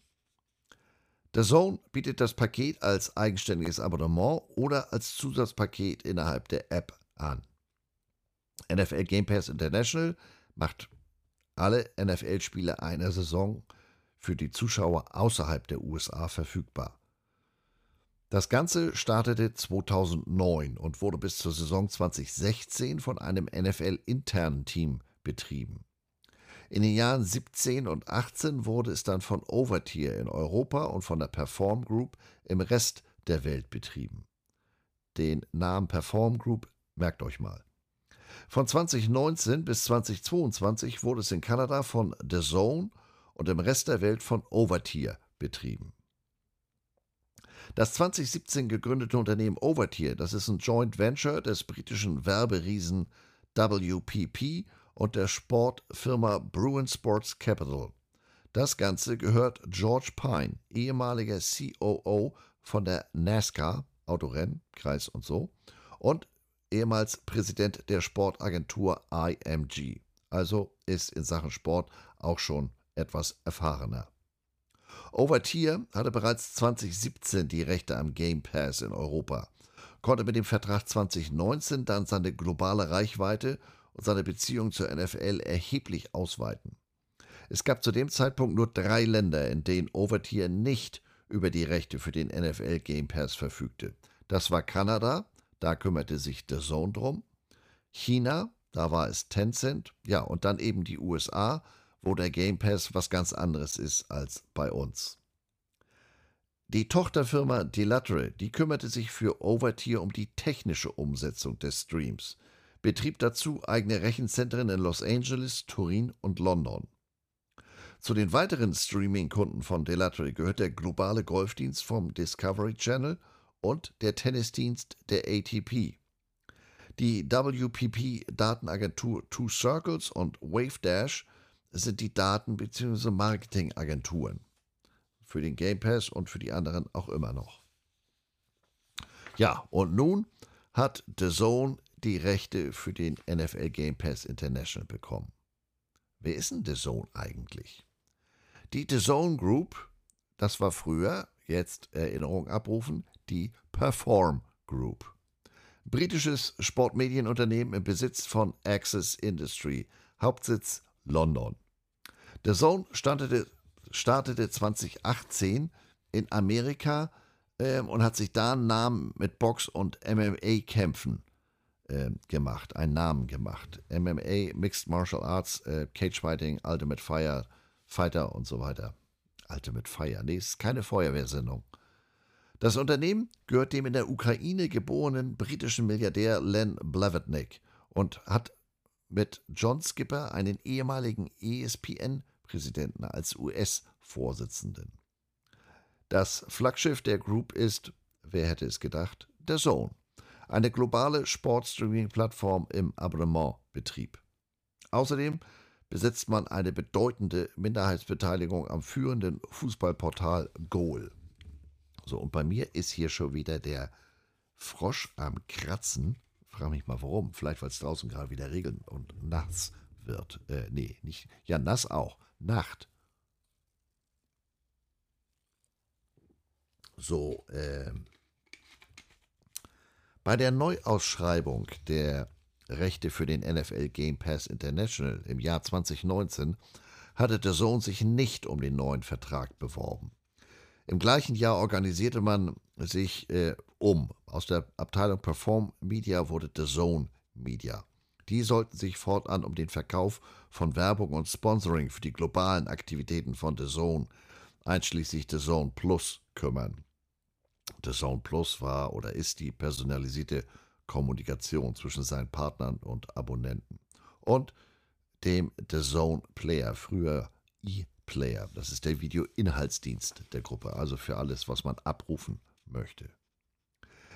[1.35, 7.43] The Zone bietet das Paket als eigenständiges Abonnement oder als Zusatzpaket innerhalb der App an.
[8.73, 10.17] NFL Game Pass International
[10.55, 10.89] macht
[11.57, 13.63] alle NFL-Spiele einer Saison
[14.19, 16.99] für die Zuschauer außerhalb der USA verfügbar.
[18.31, 25.85] Das Ganze startete 2009 und wurde bis zur Saison 2016 von einem NFL-internen Team betrieben.
[26.69, 31.19] In den Jahren 17 und 18 wurde es dann von Overtier in Europa und von
[31.19, 34.27] der Perform Group im Rest der Welt betrieben.
[35.17, 37.65] Den Namen Perform Group merkt euch mal.
[38.49, 42.91] Von 2019 bis 2022 wurde es in Kanada von The Zone
[43.39, 45.95] und im Rest der Welt von Overtier betrieben.
[47.75, 53.07] Das 2017 gegründete Unternehmen Overtier, das ist ein Joint Venture des britischen Werberiesen
[53.55, 57.93] WPP und der Sportfirma Bruin Sports Capital.
[58.53, 65.51] Das Ganze gehört George Pine, ehemaliger COO von der NASCAR, Autorennen, Kreis und so,
[65.99, 66.27] und
[66.73, 70.01] ehemals Präsident der Sportagentur IMG.
[70.31, 74.09] Also ist in Sachen Sport auch schon etwas erfahrener.
[75.13, 79.49] Overtier hatte bereits 2017 die Rechte am Game Pass in Europa,
[80.03, 83.59] konnte mit dem Vertrag 2019 dann seine globale Reichweite
[83.95, 86.77] und seine Beziehung zur NFL erheblich ausweiten.
[87.49, 91.99] Es gab zu dem Zeitpunkt nur drei Länder, in denen Overtier nicht über die Rechte
[91.99, 93.95] für den NFL Game Pass verfügte.
[94.29, 95.27] Das war Kanada,
[95.61, 97.23] da kümmerte sich The Zone drum,
[97.91, 101.63] China, da war es Tencent, ja, und dann eben die USA,
[102.03, 105.19] wo der Game Pass was ganz anderes ist als bei uns.
[106.69, 112.37] Die Tochterfirma Delatre, die kümmerte sich für Overtier um die technische Umsetzung des Streams,
[112.83, 116.87] betrieb dazu eigene Rechenzentren in Los Angeles, Turin und London.
[118.01, 123.19] Zu den weiteren Streaming-Kunden von Delatre gehört der globale Golfdienst vom Discovery Channel
[123.61, 125.99] und der Tennisdienst der ATP.
[126.99, 131.27] Die WPP-Datenagentur Two Circles und WaveDash
[131.71, 133.11] sind die Daten- bzw.
[133.11, 134.41] Marketingagenturen.
[135.25, 137.63] Für den Game Pass und für die anderen auch immer noch.
[139.37, 140.27] Ja, und nun
[140.73, 145.33] hat The Zone die Rechte für den NFL Game Pass International bekommen.
[146.21, 147.87] Wer ist denn The Zone eigentlich?
[148.73, 149.89] Die The Zone Group,
[150.37, 155.15] das war früher, jetzt Erinnerung abrufen, die Perform Group.
[155.85, 159.89] Britisches Sportmedienunternehmen im Besitz von Access Industry,
[160.21, 161.57] Hauptsitz London.
[162.45, 163.47] Der Zone startete,
[163.91, 165.71] startete 2018
[166.13, 167.11] in Amerika
[167.59, 171.23] äh, und hat sich da einen Namen mit Box- und MMA-Kämpfen
[171.89, 173.83] äh, gemacht, einen Namen gemacht.
[173.91, 177.47] MMA, Mixed Martial Arts, äh, Cage Fighting, Ultimate Fire,
[177.85, 178.95] Fighter und so weiter.
[179.49, 181.65] Ultimate Fire, nee, ist keine Feuerwehrsendung.
[182.61, 188.53] Das Unternehmen gehört dem in der Ukraine geborenen britischen Milliardär Len Blavatnik und hat
[189.09, 194.93] mit John Skipper einen ehemaligen ESPN-Präsidenten als US-Vorsitzenden.
[196.09, 197.93] Das Flaggschiff der Group ist,
[198.23, 199.91] wer hätte es gedacht, der Zone,
[200.49, 204.19] eine globale Sportstreaming-Plattform im Abonnementbetrieb.
[204.91, 205.41] Außerdem
[205.91, 211.11] besitzt man eine bedeutende Minderheitsbeteiligung am führenden Fußballportal Goal.
[212.05, 213.91] So, und bei mir ist hier schon wieder der
[214.57, 216.17] Frosch am Kratzen.
[216.59, 217.33] Frag mich mal warum.
[217.33, 220.41] Vielleicht, weil es draußen gerade wieder regeln und nass wird.
[220.49, 221.29] Äh, nee, nicht.
[221.45, 222.19] Ja, nass auch.
[222.41, 222.89] Nacht.
[226.97, 227.93] So, äh,
[230.25, 232.29] bei der Neuausschreibung der
[232.69, 236.57] Rechte für den NFL Game Pass International im Jahr 2019
[237.15, 240.11] hatte der Sohn sich nicht um den neuen Vertrag beworben.
[240.89, 244.11] Im gleichen Jahr organisierte man sich äh, um.
[244.27, 247.85] Aus der Abteilung Perform Media wurde The Zone Media.
[248.29, 253.35] Die sollten sich fortan um den Verkauf von Werbung und Sponsoring für die globalen Aktivitäten
[253.35, 254.07] von The Zone,
[254.65, 256.85] einschließlich The Zone Plus, kümmern.
[257.85, 260.45] The Zone Plus war oder ist die personalisierte
[260.87, 263.79] Kommunikation zwischen seinen Partnern und Abonnenten.
[264.21, 264.53] Und
[265.25, 267.31] dem The Zone Player, früher
[267.63, 268.49] E-Player.
[268.55, 272.41] Das ist der Video-Inhaltsdienst der Gruppe, also für alles, was man abrufen
[272.73, 273.11] möchte.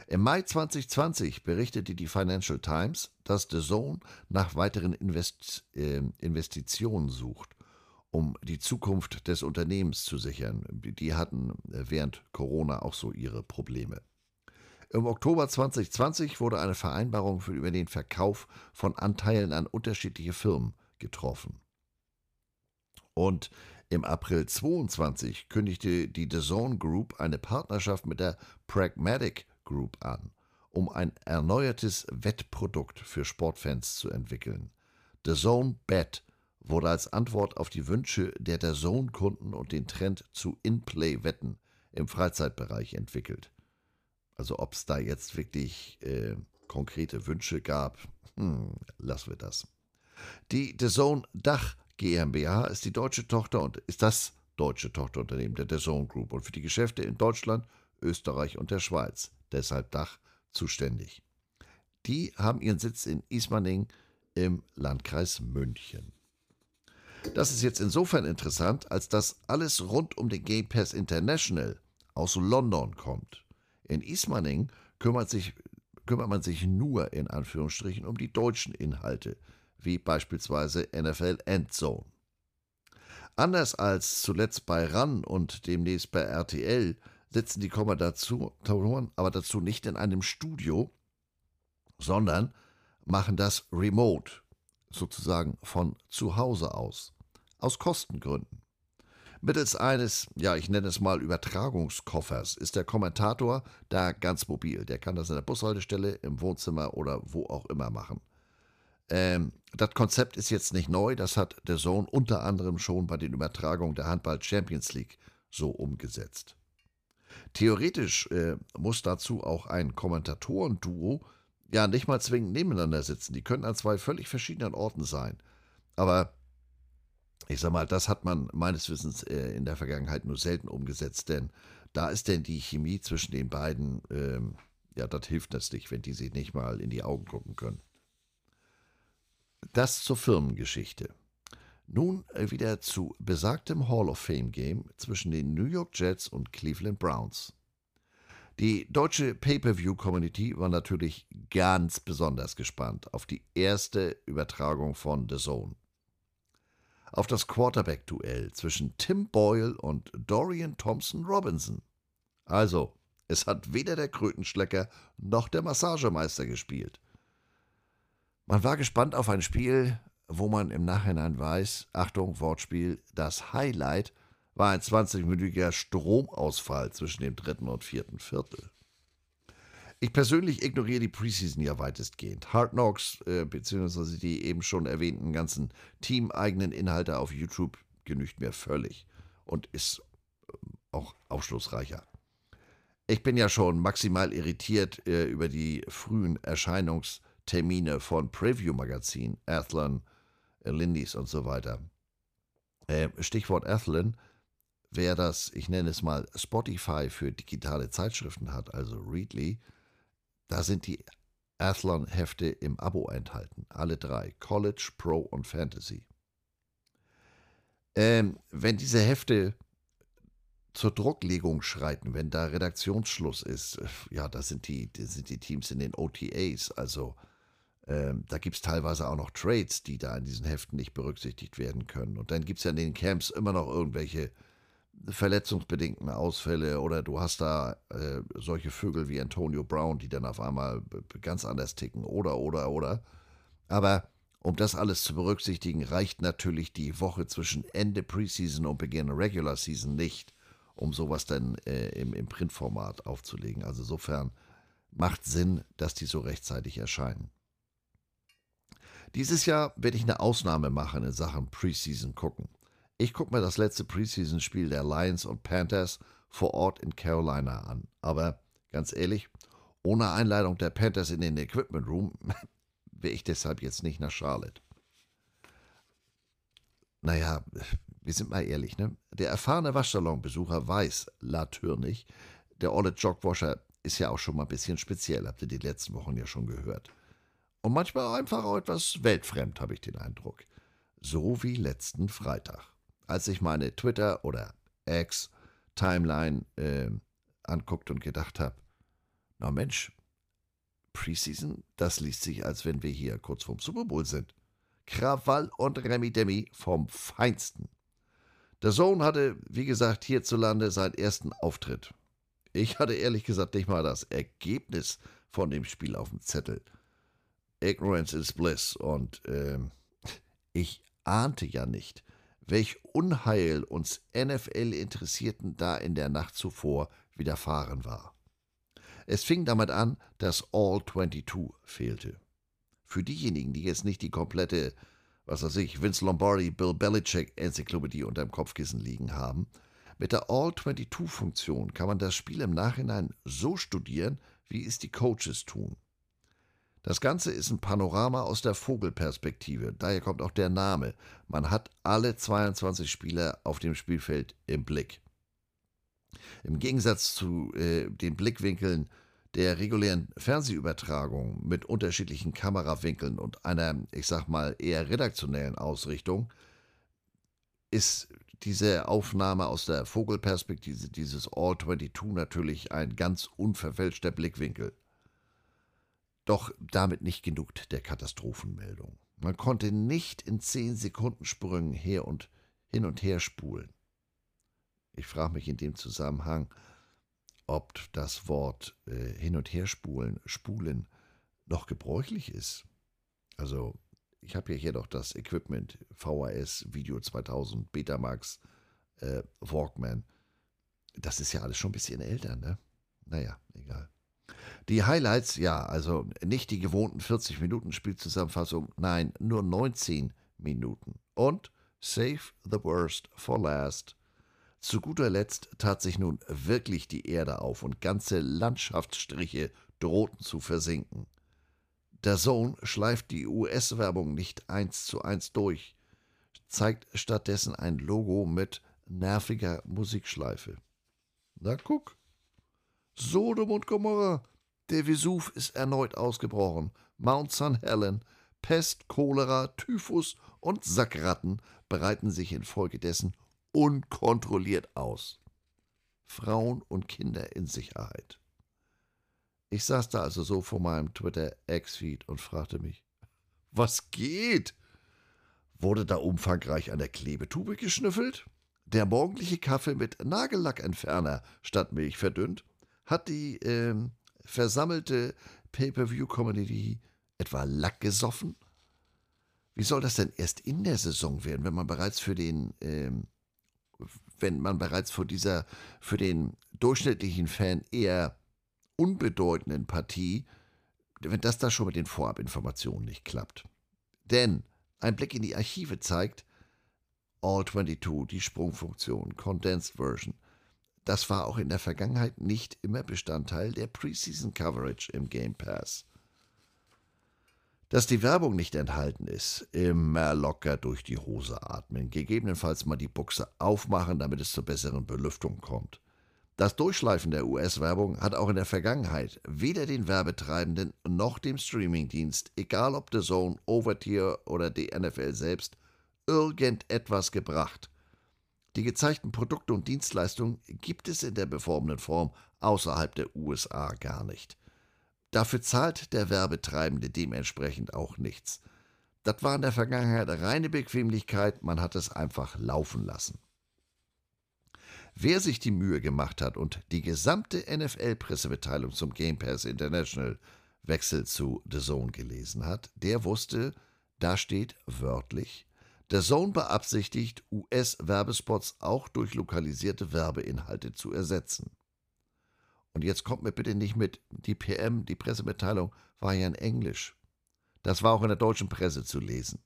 [0.08, 7.08] Im Mai 2020 berichtete die Financial Times, dass The Zone nach weiteren Invest äh, Investitionen
[7.08, 7.56] sucht,
[8.10, 10.66] um die Zukunft des Unternehmens zu sichern.
[10.70, 14.02] Die hatten äh, während Corona auch so ihre Probleme.
[14.90, 20.74] Im Oktober 2020 wurde eine Vereinbarung für über den Verkauf von Anteilen an unterschiedliche Firmen
[20.98, 21.60] getroffen.
[23.14, 23.50] Und
[23.92, 30.30] im April 22 kündigte die DAZN Group eine Partnerschaft mit der Pragmatic Group an,
[30.70, 34.70] um ein erneuertes Wettprodukt für Sportfans zu entwickeln.
[35.24, 36.24] DAZN Bet
[36.60, 41.58] wurde als Antwort auf die Wünsche der DAZN-Kunden und den Trend zu In-Play-Wetten
[41.92, 43.50] im Freizeitbereich entwickelt.
[44.36, 46.34] Also ob es da jetzt wirklich äh,
[46.66, 47.98] konkrete Wünsche gab,
[48.36, 49.68] hm, lassen wir das.
[50.50, 55.78] Die The Zone Dach GmbH ist die deutsche Tochter und ist das deutsche Tochterunternehmen der
[55.78, 57.64] Zone Group und für die Geschäfte in Deutschland,
[58.00, 60.18] Österreich und der Schweiz, deshalb Dach
[60.50, 61.22] zuständig.
[62.06, 63.86] Die haben ihren Sitz in Ismaning
[64.34, 66.10] im Landkreis München.
[67.34, 71.78] Das ist jetzt insofern interessant, als dass alles rund um den Game Pass International
[72.14, 73.44] aus London kommt.
[73.86, 75.54] In Ismaning kümmert, sich,
[76.04, 79.36] kümmert man sich nur in Anführungsstrichen um die deutschen Inhalte,
[79.84, 82.04] wie beispielsweise NFL Endzone.
[83.36, 86.96] Anders als zuletzt bei RAN und demnächst bei RTL
[87.30, 90.90] sitzen die Kommentatoren aber dazu nicht in einem Studio,
[91.98, 92.52] sondern
[93.04, 94.32] machen das remote,
[94.90, 97.14] sozusagen von zu Hause aus,
[97.58, 98.60] aus Kostengründen.
[99.40, 104.84] Mittels eines, ja, ich nenne es mal Übertragungskoffers, ist der Kommentator da ganz mobil.
[104.84, 108.20] Der kann das in der Bushaltestelle, im Wohnzimmer oder wo auch immer machen.
[109.08, 113.16] Ähm, das Konzept ist jetzt nicht neu, das hat der Sohn unter anderem schon bei
[113.16, 115.18] den Übertragungen der Handball Champions League
[115.50, 116.56] so umgesetzt.
[117.54, 121.24] Theoretisch äh, muss dazu auch ein Kommentatorenduo
[121.72, 123.32] ja nicht mal zwingend nebeneinander sitzen.
[123.32, 125.38] Die können an zwei völlig verschiedenen Orten sein.
[125.96, 126.34] Aber
[127.48, 131.28] ich sag mal, das hat man meines Wissens äh, in der Vergangenheit nur selten umgesetzt,
[131.28, 131.50] denn
[131.92, 134.56] da ist denn die Chemie zwischen den beiden, ähm,
[134.96, 137.80] ja, das hilft das nicht, wenn die sich nicht mal in die Augen gucken können.
[139.72, 141.14] Das zur Firmengeschichte.
[141.86, 146.52] Nun äh, wieder zu besagtem Hall of Fame Game zwischen den New York Jets und
[146.52, 147.52] Cleveland Browns.
[148.58, 155.74] Die deutsche Pay-per-view-Community war natürlich ganz besonders gespannt auf die erste Übertragung von The Zone
[157.12, 161.82] auf das Quarterback-Duell zwischen Tim Boyle und Dorian Thompson Robinson.
[162.46, 162.94] Also,
[163.28, 167.00] es hat weder der Krötenschlecker noch der Massagemeister gespielt.
[168.46, 174.12] Man war gespannt auf ein Spiel, wo man im Nachhinein weiß, Achtung, Wortspiel, das Highlight
[174.54, 178.70] war ein 20-minütiger Stromausfall zwischen dem dritten und vierten Viertel.
[180.00, 182.52] Ich persönlich ignoriere die Preseason ja weitestgehend.
[182.52, 188.52] Hard Knocks, äh, beziehungsweise die eben schon erwähnten ganzen teameigenen Inhalte auf YouTube genügt mir
[188.52, 189.06] völlig
[189.44, 190.02] und ist
[190.48, 190.56] äh,
[190.90, 192.04] auch aufschlussreicher.
[193.06, 196.42] Ich bin ja schon maximal irritiert äh, über die frühen
[197.46, 200.02] Erscheinungstermine von Preview-Magazinen, Athlon,
[200.64, 201.80] äh, Lindys und so weiter.
[202.86, 204.16] Äh, Stichwort Athlon,
[204.90, 209.60] wer das, ich nenne es mal, Spotify für digitale Zeitschriften hat, also Readly,
[210.48, 211.04] da sind die
[211.58, 213.66] Athlon-Hefte im Abo enthalten.
[213.68, 214.34] Alle drei.
[214.40, 216.04] College, Pro und Fantasy.
[217.94, 219.54] Ähm, wenn diese Hefte
[220.74, 225.70] zur Drucklegung schreiten, wenn da Redaktionsschluss ist, äh, ja, da sind die, sind die Teams
[225.70, 227.14] in den OTAs, also
[227.86, 231.58] Ähm, da gibt es teilweise auch noch Trades, die da in diesen Heften nicht berücksichtigt
[231.58, 232.16] werden können.
[232.16, 234.30] Und dann gibt es ja in den Camps immer noch irgendwelche
[235.08, 240.40] verletzungsbedingten Ausfälle oder du hast da äh, solche Vögel wie Antonio Brown, die dann auf
[240.40, 240.82] einmal
[241.20, 243.02] ganz anders ticken oder, oder, oder.
[243.68, 244.08] Aber
[244.40, 249.56] um das alles zu berücksichtigen, reicht natürlich die Woche zwischen Ende Preseason und Beginn Regular
[249.56, 250.34] Season nicht,
[250.74, 253.64] um sowas dann äh, im, im Printformat aufzulegen.
[253.64, 254.30] Also insofern
[254.90, 257.30] macht Sinn, dass die so rechtzeitig erscheinen.
[259.14, 262.48] Dieses Jahr werde ich eine Ausnahme machen in Sachen Preseason gucken.
[262.96, 265.98] Ich gucke mir das letzte Preseason-Spiel der Lions und Panthers
[266.28, 267.88] vor Ort in Carolina an.
[268.00, 269.28] Aber ganz ehrlich,
[269.82, 272.12] ohne Einladung der Panthers in den Equipment Room
[272.92, 274.62] wäre ich deshalb jetzt nicht nach Charlotte.
[277.02, 277.44] Naja,
[278.00, 278.96] wir sind mal ehrlich, ne?
[279.12, 282.06] Der erfahrene Waschsalonbesucher weiß natürlich,
[282.60, 285.94] der olle Jogwasher ist ja auch schon mal ein bisschen speziell, habt ihr die letzten
[285.94, 286.90] Wochen ja schon gehört.
[287.62, 290.44] Und manchmal einfach auch etwas weltfremd, habe ich den Eindruck.
[291.00, 292.60] So wie letzten Freitag,
[293.06, 294.54] als ich meine Twitter- oder
[294.86, 296.90] X-Timeline äh,
[297.44, 298.56] anguckt und gedacht habe,
[299.38, 299.92] na Mensch,
[300.92, 304.34] Preseason, das liest sich, als wenn wir hier kurz vorm Super Bowl sind.
[304.86, 307.68] Krawall und Remi Demi vom Feinsten.
[308.62, 311.92] Der Sohn hatte, wie gesagt, hierzulande seinen ersten Auftritt.
[312.52, 314.98] Ich hatte ehrlich gesagt nicht mal das Ergebnis
[315.30, 316.60] von dem Spiel auf dem Zettel.
[317.62, 319.58] Ignorance is bliss und äh,
[320.52, 322.04] ich ahnte ja nicht,
[322.46, 328.14] welch Unheil uns NFL-Interessierten da in der Nacht zuvor widerfahren war.
[329.06, 331.24] Es fing damit an, dass All 22
[331.64, 332.20] fehlte.
[332.84, 334.74] Für diejenigen, die jetzt nicht die komplette,
[335.24, 339.46] was weiß ich, Vince Lombardi, Bill Belichick Enzyklopädie unterm Kopfkissen liegen haben,
[339.98, 344.78] mit der All 22 Funktion kann man das Spiel im Nachhinein so studieren, wie es
[344.78, 345.76] die Coaches tun.
[346.82, 350.94] Das Ganze ist ein Panorama aus der Vogelperspektive, daher kommt auch der Name.
[351.28, 355.00] Man hat alle 22 Spieler auf dem Spielfeld im Blick.
[356.42, 358.88] Im Gegensatz zu äh, den Blickwinkeln
[359.34, 366.30] der regulären Fernsehübertragung mit unterschiedlichen Kamerawinkeln und einer, ich sag mal, eher redaktionellen Ausrichtung,
[367.70, 368.08] ist
[368.42, 374.74] diese Aufnahme aus der Vogelperspektive, dieses All 22 natürlich ein ganz unverfälschter Blickwinkel.
[376.24, 378.98] Doch damit nicht genug der Katastrophenmeldung.
[379.16, 382.28] Man konnte nicht in 10 Sekunden Sprüngen her und
[382.70, 383.72] hin und her spulen.
[384.94, 386.52] Ich frage mich in dem Zusammenhang,
[387.46, 390.86] ob das Wort äh, hin und her spulen, spulen
[391.46, 392.64] noch gebräuchlich ist.
[393.36, 393.78] Also
[394.20, 398.40] ich habe ja hier doch das Equipment VHS Video 2000 Betamax
[399.00, 400.04] äh, Walkman.
[400.94, 402.58] Das ist ja alles schon ein bisschen älter, ne?
[403.06, 403.88] Naja, egal.
[404.68, 410.98] Die Highlights, ja, also nicht die gewohnten 40 Minuten Spielzusammenfassung, nein, nur 19 Minuten.
[411.14, 413.96] Und Save the Worst for Last
[414.62, 420.38] zu guter Letzt tat sich nun wirklich die Erde auf und ganze Landschaftsstriche drohten zu
[420.38, 421.08] versinken.
[422.04, 425.74] Der Sohn schleift die US-Werbung nicht eins zu eins durch,
[426.46, 430.56] zeigt stattdessen ein Logo mit nerviger Musikschleife.
[431.40, 431.96] Na guck.
[432.94, 434.22] Sodom und Gomorra.
[434.70, 436.70] Der Vesuv ist erneut ausgebrochen.
[436.98, 437.60] Mount St.
[437.62, 438.04] Helen,
[438.42, 443.14] Pest, Cholera, Typhus und Sackratten bereiten sich infolgedessen
[443.52, 445.20] unkontrolliert aus.
[446.06, 448.18] Frauen und Kinder in Sicherheit.
[449.50, 452.84] Ich saß da also so vor meinem Twitter-Ex-Feed und fragte mich,
[453.50, 454.54] was geht?
[455.58, 458.24] Wurde da umfangreich an der Klebetube geschnüffelt?
[458.64, 462.44] Der morgendliche Kaffee mit Nagellackentferner statt Milch verdünnt?
[462.86, 463.74] Hat die äh,
[464.24, 465.14] versammelte
[465.52, 466.80] Pay-per-view-Community
[467.18, 468.36] etwa Lack gesoffen?
[469.54, 473.06] Wie soll das denn erst in der Saison werden, wenn man bereits für den ähm,
[474.18, 475.46] wenn man bereits vor dieser
[475.80, 478.16] für den durchschnittlichen Fan eher
[478.76, 480.26] unbedeutenden Partie,
[481.00, 483.44] wenn das da schon mit den Vorabinformationen nicht klappt.
[484.04, 484.44] Denn
[484.80, 486.24] ein Blick in die Archive zeigt,
[487.20, 490.14] All 22, die Sprungfunktion, Condensed Version,
[490.84, 495.84] das war auch in der Vergangenheit nicht immer Bestandteil der Preseason Coverage im Game Pass.
[497.68, 502.88] Dass die Werbung nicht enthalten ist, immer locker durch die Hose atmen, gegebenenfalls mal die
[502.88, 505.80] Buchse aufmachen, damit es zur besseren Belüftung kommt.
[506.36, 512.32] Das Durchschleifen der US-Werbung hat auch in der Vergangenheit weder den Werbetreibenden noch dem Streamingdienst,
[512.36, 515.56] egal ob The Zone, Overtier oder die NFL selbst,
[516.06, 517.70] irgendetwas gebracht.
[518.56, 524.04] Die gezeigten Produkte und Dienstleistungen gibt es in der beworbenen Form außerhalb der USA gar
[524.04, 524.36] nicht.
[525.12, 528.40] dafür zahlt der Werbetreibende dementsprechend auch nichts.
[529.04, 533.18] Das war in der Vergangenheit reine Bequemlichkeit, man hat es einfach laufen lassen.
[534.94, 540.18] Wer sich die Mühe gemacht hat und die gesamte NFL-Pressemitteilung zum Game Pass International
[540.62, 543.54] Wechsel zu The Zone gelesen hat, der wusste,
[543.98, 545.46] da steht wörtlich,
[545.92, 551.50] The Zone beabsichtigt, US-Werbespots auch durch lokalisierte Werbeinhalte zu ersetzen.
[552.72, 556.96] Und jetzt kommt mir bitte nicht mit, die PM, die Pressemitteilung war ja in Englisch.
[557.62, 559.40] Das war auch in der deutschen Presse zu lesen.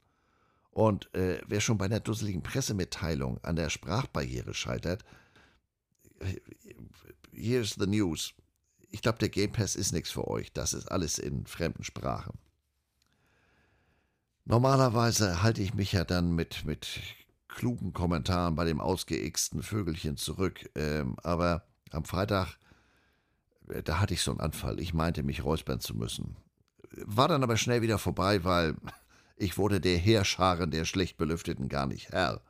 [0.70, 5.04] Und äh, wer schon bei einer dusseligen Pressemitteilung an der Sprachbarriere scheitert,
[7.32, 8.34] here's the news.
[8.90, 10.52] Ich glaube, der Game Pass ist nichts für euch.
[10.52, 12.38] Das ist alles in fremden Sprachen.
[14.48, 17.00] Normalerweise halte ich mich ja dann mit, mit
[17.48, 20.70] klugen Kommentaren bei dem ausgeixten Vögelchen zurück.
[20.76, 22.56] Ähm, aber am Freitag,
[23.68, 24.78] äh, da hatte ich so einen Anfall.
[24.78, 26.36] Ich meinte, mich räuspern zu müssen.
[26.92, 28.76] War dann aber schnell wieder vorbei, weil
[29.36, 32.40] ich wurde der Heerscharen der schlecht belüfteten gar nicht Herr.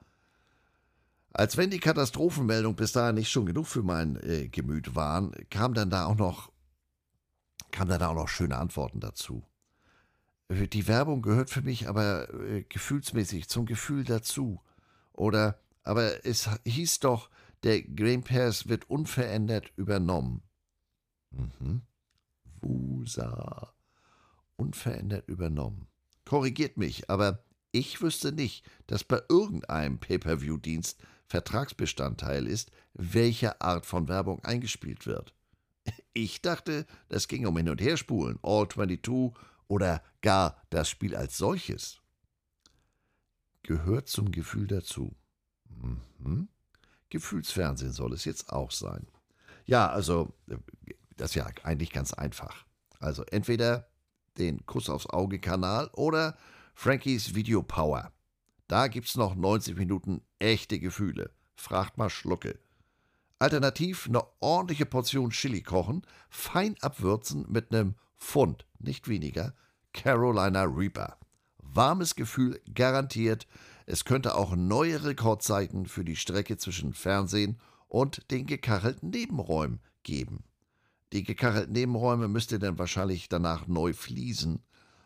[1.33, 5.73] Als wenn die Katastrophenmeldung bis dahin nicht schon genug für mein äh, Gemüt waren, kam
[5.73, 6.53] dann da auch noch,
[7.71, 9.47] kam dann da auch noch schöne Antworten dazu.
[10.49, 14.61] Die Werbung gehört für mich aber äh, gefühlsmäßig zum Gefühl dazu.
[15.13, 17.31] Oder, aber es hieß doch,
[17.65, 20.43] der Game Pass wird unverändert übernommen.
[21.31, 21.83] Mhm.
[22.61, 23.73] Wusa.
[24.57, 25.89] Unverändert übernommen.
[26.25, 34.09] Korrigiert mich, aber ich wüsste nicht, dass bei irgendeinem Pay-per-view-Dienst Vertragsbestandteil ist, welche Art von
[34.09, 35.35] Werbung eingespielt wird.
[36.15, 39.33] Ich dachte, das ging um Hin- und Herspulen, All 22
[39.69, 42.01] oder gar das Spiel als solches.
[43.63, 45.15] Gehört zum Gefühl dazu.
[45.69, 46.49] Mhm.
[47.11, 49.07] Gefühlsfernsehen soll es jetzt auch sein.
[49.65, 50.35] Ja, also,
[51.17, 52.65] das ist ja eigentlich ganz einfach.
[52.99, 53.89] Also entweder
[54.39, 56.37] den Kuss aufs Auge Kanal oder
[56.75, 58.13] Frankies Video Power.
[58.69, 61.31] Da gibt's noch 90 Minuten echte Gefühle.
[61.55, 62.59] Fragt mal Schlucke.
[63.39, 69.55] Alternativ eine ordentliche Portion Chili kochen, fein abwürzen mit einem Pfund, nicht weniger,
[69.93, 71.19] Carolina Reaper.
[71.59, 73.47] Warmes Gefühl garantiert.
[73.87, 77.59] Es könnte auch neue Rekordzeiten für die Strecke zwischen Fernsehen
[77.89, 80.45] und den gekachelten Nebenräumen geben.
[81.13, 84.61] Die gekachelten Nebenräume müsst ihr dann wahrscheinlich danach neu fließen.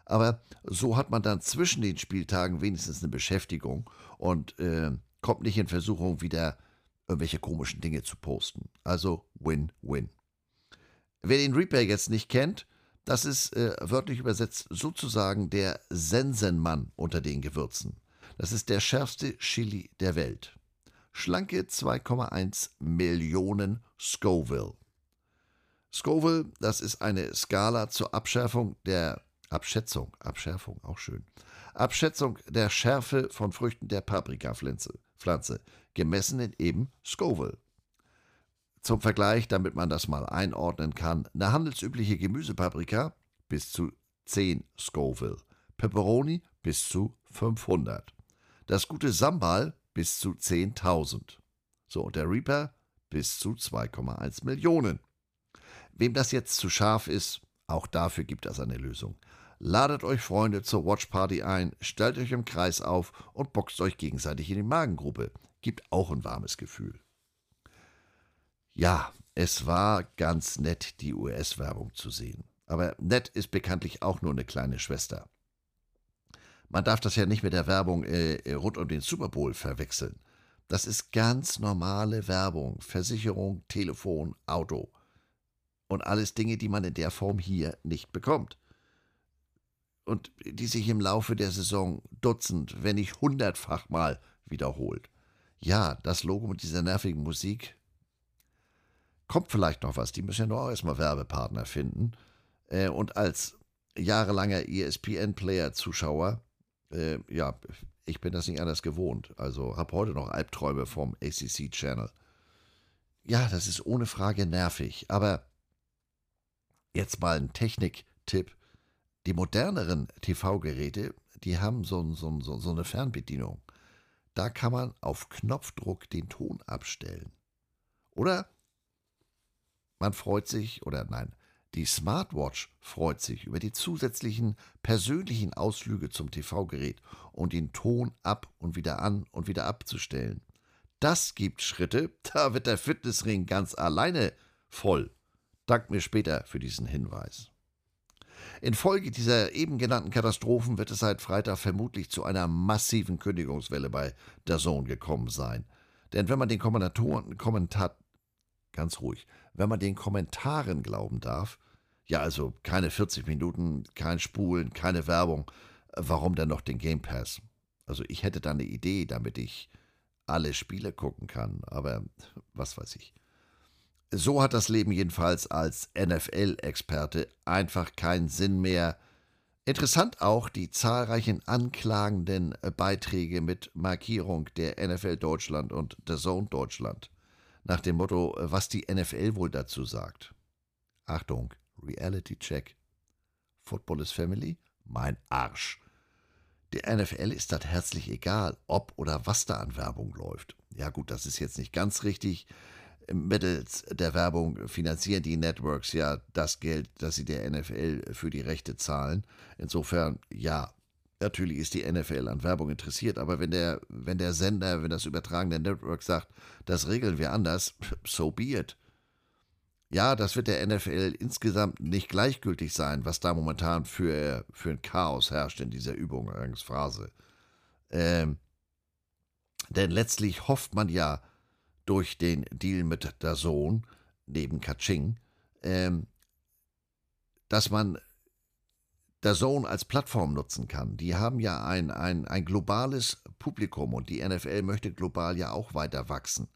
[0.06, 3.88] Aber so hat man dann zwischen den Spieltagen wenigstens eine Beschäftigung
[4.18, 4.90] und äh,
[5.20, 6.58] kommt nicht in Versuchung, wieder
[7.06, 8.70] irgendwelche komischen Dinge zu posten.
[8.82, 10.08] Also Win-Win.
[11.22, 12.66] Wer den Reaper jetzt nicht kennt,
[13.04, 17.96] das ist äh, wörtlich übersetzt sozusagen der Sensenmann unter den Gewürzen.
[18.38, 20.58] Das ist der schärfste Chili der Welt.
[21.12, 24.74] Schlanke 2,1 Millionen Scoville.
[25.92, 31.26] Scoville, das ist eine Skala zur Abschärfung der Abschätzung, Abschärfung, auch schön.
[31.74, 35.60] Abschätzung der Schärfe von Früchten der Paprikapflanze, Pflanze,
[35.94, 37.58] gemessen in eben Scoville.
[38.82, 43.14] Zum Vergleich, damit man das mal einordnen kann, eine handelsübliche Gemüsepaprika
[43.48, 43.92] bis zu
[44.24, 45.36] 10 Scoville,
[45.76, 48.14] Pepperoni bis zu 500.
[48.66, 51.38] Das gute Sambal bis zu 10.000.
[51.88, 52.72] So, und der Reaper
[53.10, 55.00] bis zu 2,1 Millionen.
[55.92, 59.16] Wem das jetzt zu scharf ist, auch dafür gibt es eine Lösung.
[59.58, 64.48] Ladet euch Freunde zur Watchparty ein, stellt euch im Kreis auf und boxt euch gegenseitig
[64.50, 65.32] in die Magengruppe.
[65.60, 66.98] Gibt auch ein warmes Gefühl.
[68.74, 72.44] Ja, es war ganz nett, die US-Werbung zu sehen.
[72.66, 75.28] Aber nett ist bekanntlich auch nur eine kleine Schwester.
[76.68, 80.20] Man darf das ja nicht mit der Werbung äh, rund um den Super Bowl verwechseln.
[80.68, 82.80] Das ist ganz normale Werbung.
[82.80, 84.92] Versicherung, Telefon, Auto.
[85.88, 88.56] Und alles Dinge, die man in der Form hier nicht bekommt
[90.10, 95.08] und die sich im Laufe der Saison Dutzend, wenn nicht hundertfach mal wiederholt.
[95.60, 97.76] Ja, das Logo mit dieser nervigen Musik.
[99.30, 102.14] Kommt vielleicht noch was, die müssen ja nur auch erstmal Werbepartner finden.
[102.66, 103.56] Äh, und als
[103.96, 106.40] jahrelanger ESPN-Player-Zuschauer,
[106.90, 107.56] äh, ja,
[108.06, 109.32] ich bin das nicht anders gewohnt.
[109.36, 112.10] Also habe heute noch Albträume vom ACC-Channel.
[113.22, 115.46] Ja, das ist ohne Frage nervig, aber
[116.92, 118.50] jetzt mal ein Technik-Tipp
[119.26, 121.14] die moderneren TV-Geräte,
[121.44, 123.62] die haben so, so, so, so eine Fernbedienung.
[124.34, 127.30] Da kann man auf Knopfdruck den Ton abstellen.
[128.16, 128.48] Oder
[130.00, 131.32] man freut sich, oder nein,
[131.74, 138.48] die Smartwatch freut sich über die zusätzlichen persönlichen Ausflüge zum TV-Gerät und den Ton ab
[138.58, 140.40] und wieder an und wieder abzustellen.
[140.98, 144.32] Das gibt Schritte, da wird der Fitnessring ganz alleine
[144.68, 145.10] voll.
[145.66, 147.50] Dank mir später für diesen Hinweis.
[148.60, 154.14] Infolge dieser eben genannten Katastrophen wird es seit Freitag vermutlich zu einer massiven Kündigungswelle bei
[154.46, 155.64] der Zone gekommen sein.
[156.12, 157.96] Denn wenn man den Kommentatoren, Kommentar,
[158.72, 161.58] ganz ruhig, wenn man den Kommentaren glauben darf,
[162.06, 165.50] ja, also keine 40 Minuten, kein Spulen, keine Werbung,
[165.96, 167.40] warum denn noch den Game Pass?
[167.86, 169.68] Also ich hätte da eine Idee, damit ich
[170.26, 172.04] alle Spiele gucken kann, aber
[172.54, 173.14] was weiß ich.
[174.12, 178.98] So hat das Leben jedenfalls als NFL-Experte einfach keinen Sinn mehr.
[179.64, 187.10] Interessant auch die zahlreichen anklagenden Beiträge mit Markierung der NFL Deutschland und der Zone Deutschland.
[187.64, 190.34] Nach dem Motto, was die NFL wohl dazu sagt.
[191.06, 192.76] Achtung, Reality Check.
[193.62, 194.58] Football is Family?
[194.84, 195.80] Mein Arsch.
[196.72, 200.56] Der NFL ist das herzlich egal, ob oder was da an Werbung läuft.
[200.74, 202.46] Ja gut, das ist jetzt nicht ganz richtig
[203.12, 208.40] mittels der Werbung finanzieren die Networks ja das Geld, das sie der NFL für die
[208.40, 209.24] Rechte zahlen.
[209.58, 210.72] Insofern, ja,
[211.20, 215.04] natürlich ist die NFL an Werbung interessiert, aber wenn der, wenn der Sender, wenn das
[215.04, 216.28] übertragende Network sagt,
[216.64, 218.76] das regeln wir anders, so be it.
[219.92, 224.82] Ja, das wird der NFL insgesamt nicht gleichgültig sein, was da momentan für, für ein
[224.82, 227.10] Chaos herrscht in dieser Übungsphrase.
[227.90, 228.38] Ähm,
[229.68, 231.20] denn letztlich hofft man ja,
[231.86, 233.84] durch den Deal mit der Sohn,
[234.26, 235.18] neben Kaching,
[235.64, 236.06] ähm,
[237.48, 237.98] dass man
[239.22, 240.96] der Sohn als Plattform nutzen kann.
[240.96, 245.74] Die haben ja ein, ein, ein globales Publikum und die NFL möchte global ja auch
[245.74, 246.48] weiter wachsen.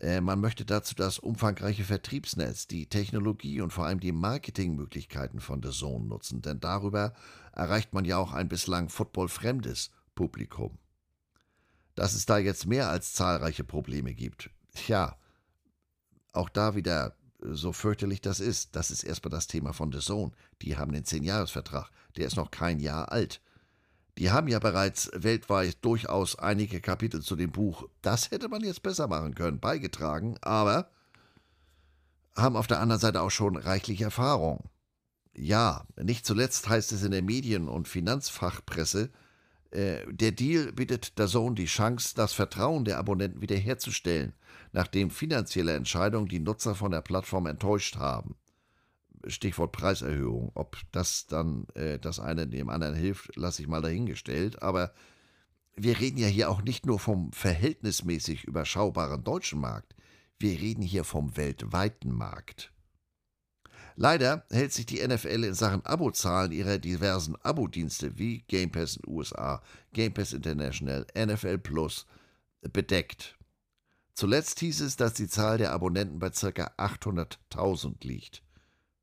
[0.00, 5.60] Äh, man möchte dazu das umfangreiche Vertriebsnetz, die Technologie und vor allem die Marketingmöglichkeiten von
[5.60, 7.12] der Zone nutzen, denn darüber
[7.52, 10.78] erreicht man ja auch ein bislang footballfremdes Publikum.
[11.96, 14.50] Dass es da jetzt mehr als zahlreiche Probleme gibt,
[14.86, 15.16] ja,
[16.32, 20.32] auch da wieder so fürchterlich das ist, das ist erstmal das Thema von The Zone.
[20.62, 23.40] Die haben den 10-Jahres-Vertrag, der ist noch kein Jahr alt.
[24.18, 28.82] Die haben ja bereits weltweit durchaus einige Kapitel zu dem Buch, das hätte man jetzt
[28.82, 30.90] besser machen können, beigetragen, aber
[32.36, 34.68] haben auf der anderen Seite auch schon reichlich Erfahrung.
[35.34, 39.10] Ja, nicht zuletzt heißt es in der Medien- und Finanzfachpresse,
[39.72, 44.32] der Deal bietet der Sohn die Chance, das Vertrauen der Abonnenten wiederherzustellen,
[44.72, 48.34] nachdem finanzielle Entscheidungen die Nutzer von der Plattform enttäuscht haben.
[49.26, 50.50] Stichwort Preiserhöhung.
[50.54, 54.62] Ob das dann äh, das eine dem anderen hilft, lasse ich mal dahingestellt.
[54.62, 54.92] Aber
[55.76, 59.94] wir reden ja hier auch nicht nur vom verhältnismäßig überschaubaren deutschen Markt.
[60.38, 62.72] Wir reden hier vom weltweiten Markt.
[64.02, 69.06] Leider hält sich die NFL in Sachen Abozahlen ihrer diversen Abo-Dienste wie Game Pass in
[69.06, 72.06] USA, Game Pass International, NFL Plus
[72.62, 73.36] bedeckt.
[74.14, 76.72] Zuletzt hieß es, dass die Zahl der Abonnenten bei ca.
[76.78, 78.42] 800.000 liegt.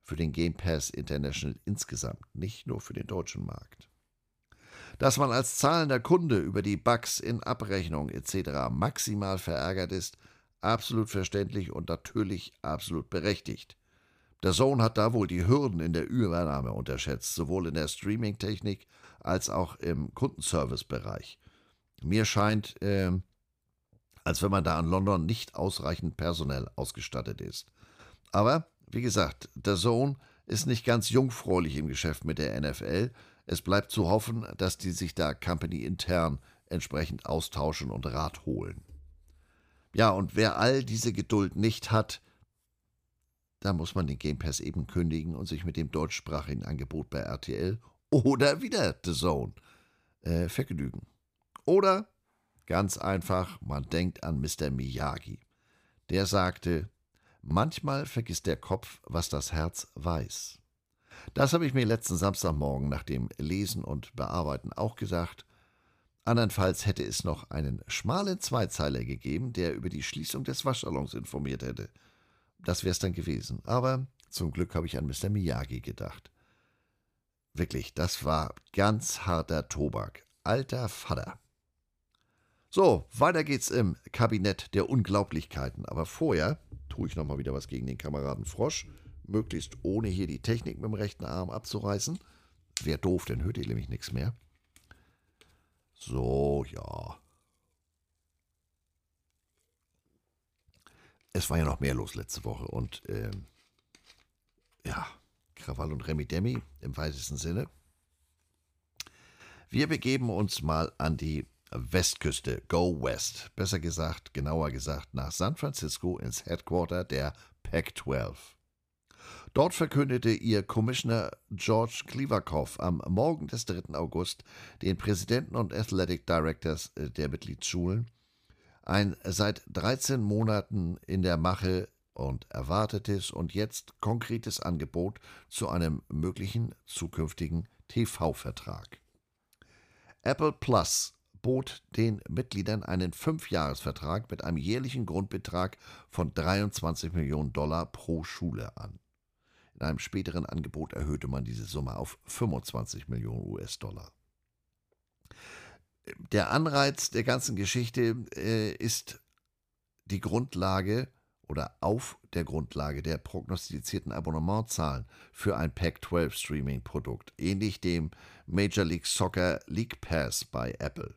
[0.01, 3.91] Für den Game Pass International insgesamt, nicht nur für den deutschen Markt.
[4.97, 8.71] Dass man als zahlender Kunde über die Bugs in Abrechnung etc.
[8.71, 10.17] maximal verärgert ist,
[10.61, 13.77] absolut verständlich und natürlich absolut berechtigt.
[14.43, 18.87] Der Zone hat da wohl die Hürden in der Übernahme unterschätzt, sowohl in der Streaming-Technik
[19.19, 21.39] als auch im Kundenservice-Bereich.
[22.03, 23.11] Mir scheint, äh,
[24.23, 27.71] als wenn man da in London nicht ausreichend personell ausgestattet ist.
[28.31, 33.11] Aber, wie gesagt, der Zone ist nicht ganz jungfräulich im Geschäft mit der NFL.
[33.45, 38.83] Es bleibt zu hoffen, dass die sich da Company intern entsprechend austauschen und Rat holen.
[39.95, 42.21] Ja, und wer all diese Geduld nicht hat,
[43.59, 47.19] da muss man den Game Pass eben kündigen und sich mit dem deutschsprachigen Angebot bei
[47.19, 47.79] RTL
[48.09, 49.53] oder wieder The Zone
[50.21, 51.07] äh, vergnügen.
[51.65, 52.07] Oder
[52.65, 54.69] ganz einfach, man denkt an Mr.
[54.69, 55.39] Miyagi.
[56.09, 56.89] Der sagte,
[57.41, 60.59] manchmal vergisst der Kopf, was das Herz weiß.
[61.33, 65.45] Das habe ich mir letzten Samstagmorgen nach dem Lesen und Bearbeiten auch gesagt.
[66.25, 71.63] Andernfalls hätte es noch einen schmalen Zweizeiler gegeben, der über die Schließung des Waschsalons informiert
[71.63, 71.89] hätte–
[72.67, 73.61] das wäre es dann gewesen.
[73.63, 75.29] Aber zum Glück habe ich an Mr.
[75.29, 76.31] Miyagi gedacht.
[77.53, 80.25] Wirklich, das war ganz harter Tobak.
[80.43, 81.39] Alter Vater.
[82.69, 85.85] So, weiter geht's im Kabinett der Unglaublichkeiten.
[85.85, 86.59] Aber vorher
[86.89, 88.85] tue ich nochmal wieder was gegen den Kameraden Frosch.
[89.23, 92.19] Möglichst ohne hier die Technik mit dem rechten Arm abzureißen.
[92.83, 94.35] Wäre doof, dann hört ihr nämlich nichts mehr.
[95.93, 97.17] So, ja.
[101.37, 103.45] Es war ja noch mehr los letzte Woche und ähm,
[104.85, 105.07] ja,
[105.55, 107.67] Krawall und Remi Demi im weitesten Sinne.
[109.69, 115.55] Wir begeben uns mal an die Westküste, Go West, besser gesagt, genauer gesagt, nach San
[115.55, 117.33] Francisco ins Headquarter der
[117.63, 118.35] Pac-12.
[119.53, 123.93] Dort verkündete ihr Commissioner George Klivakow am Morgen des 3.
[123.93, 124.43] August
[124.81, 128.09] den Präsidenten und Athletic Directors äh, der Mitgliedsschulen
[128.87, 135.19] ein seit 13 Monaten in der Mache und erwartetes und jetzt konkretes Angebot
[135.49, 138.99] zu einem möglichen zukünftigen TV-Vertrag.
[140.21, 145.77] Apple Plus bot den Mitgliedern einen Fünfjahresvertrag mit einem jährlichen Grundbetrag
[146.09, 148.99] von 23 Millionen Dollar pro Schule an.
[149.75, 154.11] In einem späteren Angebot erhöhte man diese Summe auf 25 Millionen US-Dollar.
[156.31, 159.19] Der Anreiz der ganzen Geschichte äh, ist
[160.05, 161.07] die Grundlage
[161.47, 168.11] oder auf der Grundlage der prognostizierten Abonnementzahlen für ein Pac-12 Streaming-Produkt, ähnlich dem
[168.45, 171.15] Major League Soccer League Pass bei Apple.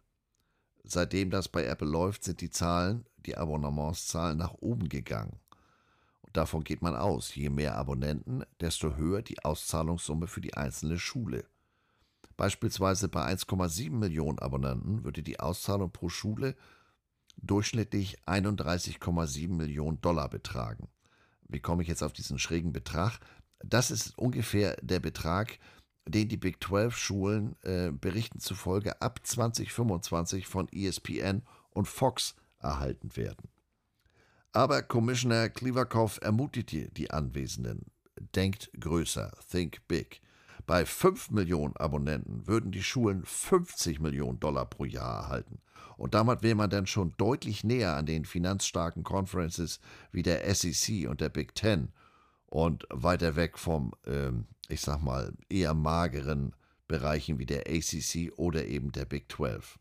[0.85, 5.39] Seitdem das bei Apple läuft, sind die Zahlen, die Abonnementszahlen nach oben gegangen.
[6.23, 10.99] Und davon geht man aus, je mehr Abonnenten, desto höher die Auszahlungssumme für die einzelne
[10.99, 11.45] Schule.
[12.41, 16.57] Beispielsweise bei 1,7 Millionen Abonnenten würde die Auszahlung pro Schule
[17.37, 20.89] durchschnittlich 31,7 Millionen Dollar betragen.
[21.49, 23.21] Wie komme ich jetzt auf diesen schrägen Betrag?
[23.63, 25.59] Das ist ungefähr der Betrag,
[26.09, 33.15] den die Big 12 Schulen äh, Berichten zufolge ab 2025 von ESPN und Fox erhalten
[33.17, 33.51] werden.
[34.53, 37.91] Aber Commissioner Klivakow ermutigte die Anwesenden,
[38.35, 40.23] denkt größer, think big.
[40.71, 45.59] Bei 5 Millionen Abonnenten würden die Schulen 50 Millionen Dollar pro Jahr erhalten.
[45.97, 49.81] Und damit wäre man dann schon deutlich näher an den finanzstarken Conferences
[50.13, 51.89] wie der SEC und der Big Ten
[52.47, 56.55] und weiter weg vom, ähm, ich sag mal, eher mageren
[56.87, 59.77] Bereichen wie der ACC oder eben der Big 12.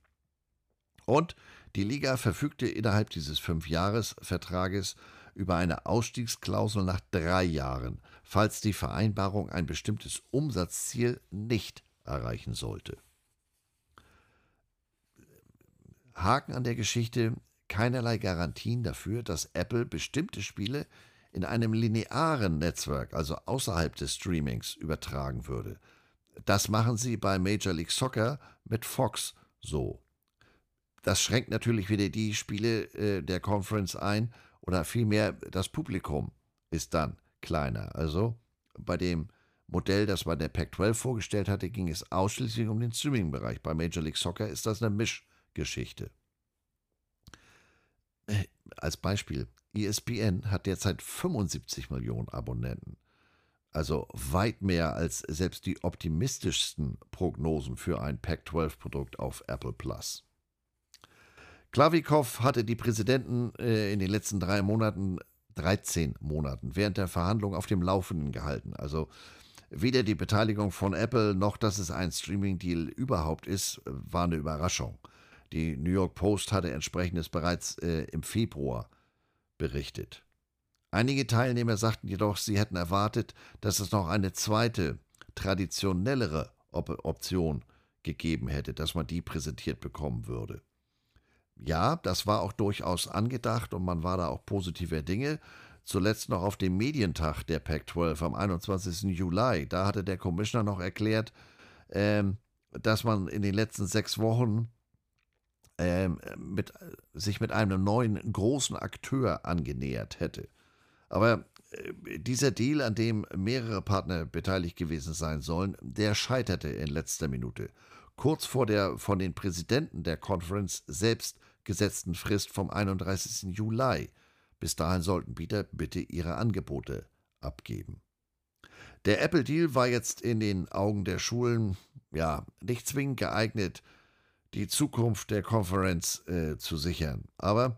[1.05, 1.35] Und
[1.75, 4.95] die Liga verfügte innerhalb dieses Fünfjahresvertrages
[5.39, 12.97] über eine Ausstiegsklausel nach drei Jahren, falls die Vereinbarung ein bestimmtes Umsatzziel nicht erreichen sollte.
[16.13, 17.35] Haken an der Geschichte,
[17.69, 20.85] keinerlei Garantien dafür, dass Apple bestimmte Spiele
[21.31, 25.79] in einem linearen Netzwerk, also außerhalb des Streamings, übertragen würde.
[26.43, 30.03] Das machen sie bei Major League Soccer mit Fox so.
[31.03, 36.31] Das schränkt natürlich wieder die Spiele äh, der Conference ein oder vielmehr das Publikum
[36.71, 37.95] ist dann kleiner.
[37.95, 38.37] Also
[38.77, 39.29] bei dem
[39.67, 43.61] Modell, das man der Pac-12 vorgestellt hatte, ging es ausschließlich um den Streaming-Bereich.
[43.61, 46.11] Bei Major League Soccer ist das eine Mischgeschichte.
[48.27, 48.45] Äh,
[48.77, 52.97] als Beispiel, ESPN hat derzeit 75 Millionen Abonnenten.
[53.71, 60.25] Also weit mehr als selbst die optimistischsten Prognosen für ein Pac-12-Produkt auf Apple Plus.
[61.71, 65.19] Klavikow hatte die Präsidenten äh, in den letzten drei Monaten,
[65.55, 68.73] 13 Monaten, während der Verhandlung auf dem Laufenden gehalten.
[68.73, 69.09] Also
[69.69, 74.97] weder die Beteiligung von Apple noch, dass es ein Streaming-Deal überhaupt ist, war eine Überraschung.
[75.53, 78.89] Die New York Post hatte entsprechendes bereits äh, im Februar
[79.57, 80.23] berichtet.
[80.91, 84.97] Einige Teilnehmer sagten jedoch, sie hätten erwartet, dass es noch eine zweite,
[85.35, 87.63] traditionellere Op Option
[88.03, 90.61] gegeben hätte, dass man die präsentiert bekommen würde.
[91.65, 95.39] Ja, das war auch durchaus angedacht und man war da auch positiver Dinge.
[95.83, 99.17] Zuletzt noch auf dem Medientag der Pac-12 am 21.
[99.17, 99.67] Juli.
[99.67, 101.33] Da hatte der Commissioner noch erklärt,
[101.89, 102.37] ähm,
[102.71, 104.69] dass man in den letzten sechs Wochen
[105.79, 106.71] ähm, mit,
[107.13, 110.47] sich mit einem neuen großen Akteur angenähert hätte.
[111.09, 116.87] Aber äh, dieser Deal, an dem mehrere Partner beteiligt gewesen sein sollen, der scheiterte in
[116.87, 117.69] letzter Minute.
[118.15, 121.39] Kurz vor der von den Präsidenten der Conference selbst
[121.69, 123.55] gesetzten Frist vom 31.
[123.55, 124.09] Juli.
[124.59, 127.07] Bis dahin sollten Bieter bitte ihre Angebote
[127.41, 128.01] abgeben.
[129.05, 131.77] Der Apple-Deal war jetzt in den Augen der Schulen
[132.11, 133.83] ja nicht zwingend geeignet,
[134.55, 137.25] die Zukunft der Konferenz äh, zu sichern.
[137.37, 137.77] Aber,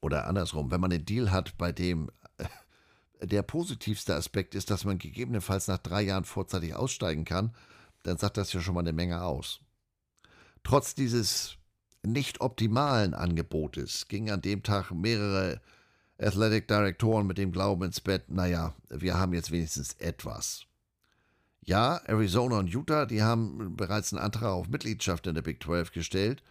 [0.00, 4.84] oder andersrum, wenn man einen Deal hat, bei dem äh, der positivste Aspekt ist, dass
[4.84, 7.52] man gegebenenfalls nach drei Jahren vorzeitig aussteigen kann,
[8.04, 9.58] dann sagt das ja schon mal eine Menge aus.
[10.62, 11.57] Trotz dieses
[12.02, 15.60] nicht optimalen Angebotes gingen an dem Tag mehrere
[16.20, 20.64] Athletic Direktoren mit dem Glauben ins Bett, naja, wir haben jetzt wenigstens etwas.
[21.64, 25.92] Ja, Arizona und Utah, die haben bereits einen Antrag auf Mitgliedschaft in der Big 12
[25.92, 26.42] gestellt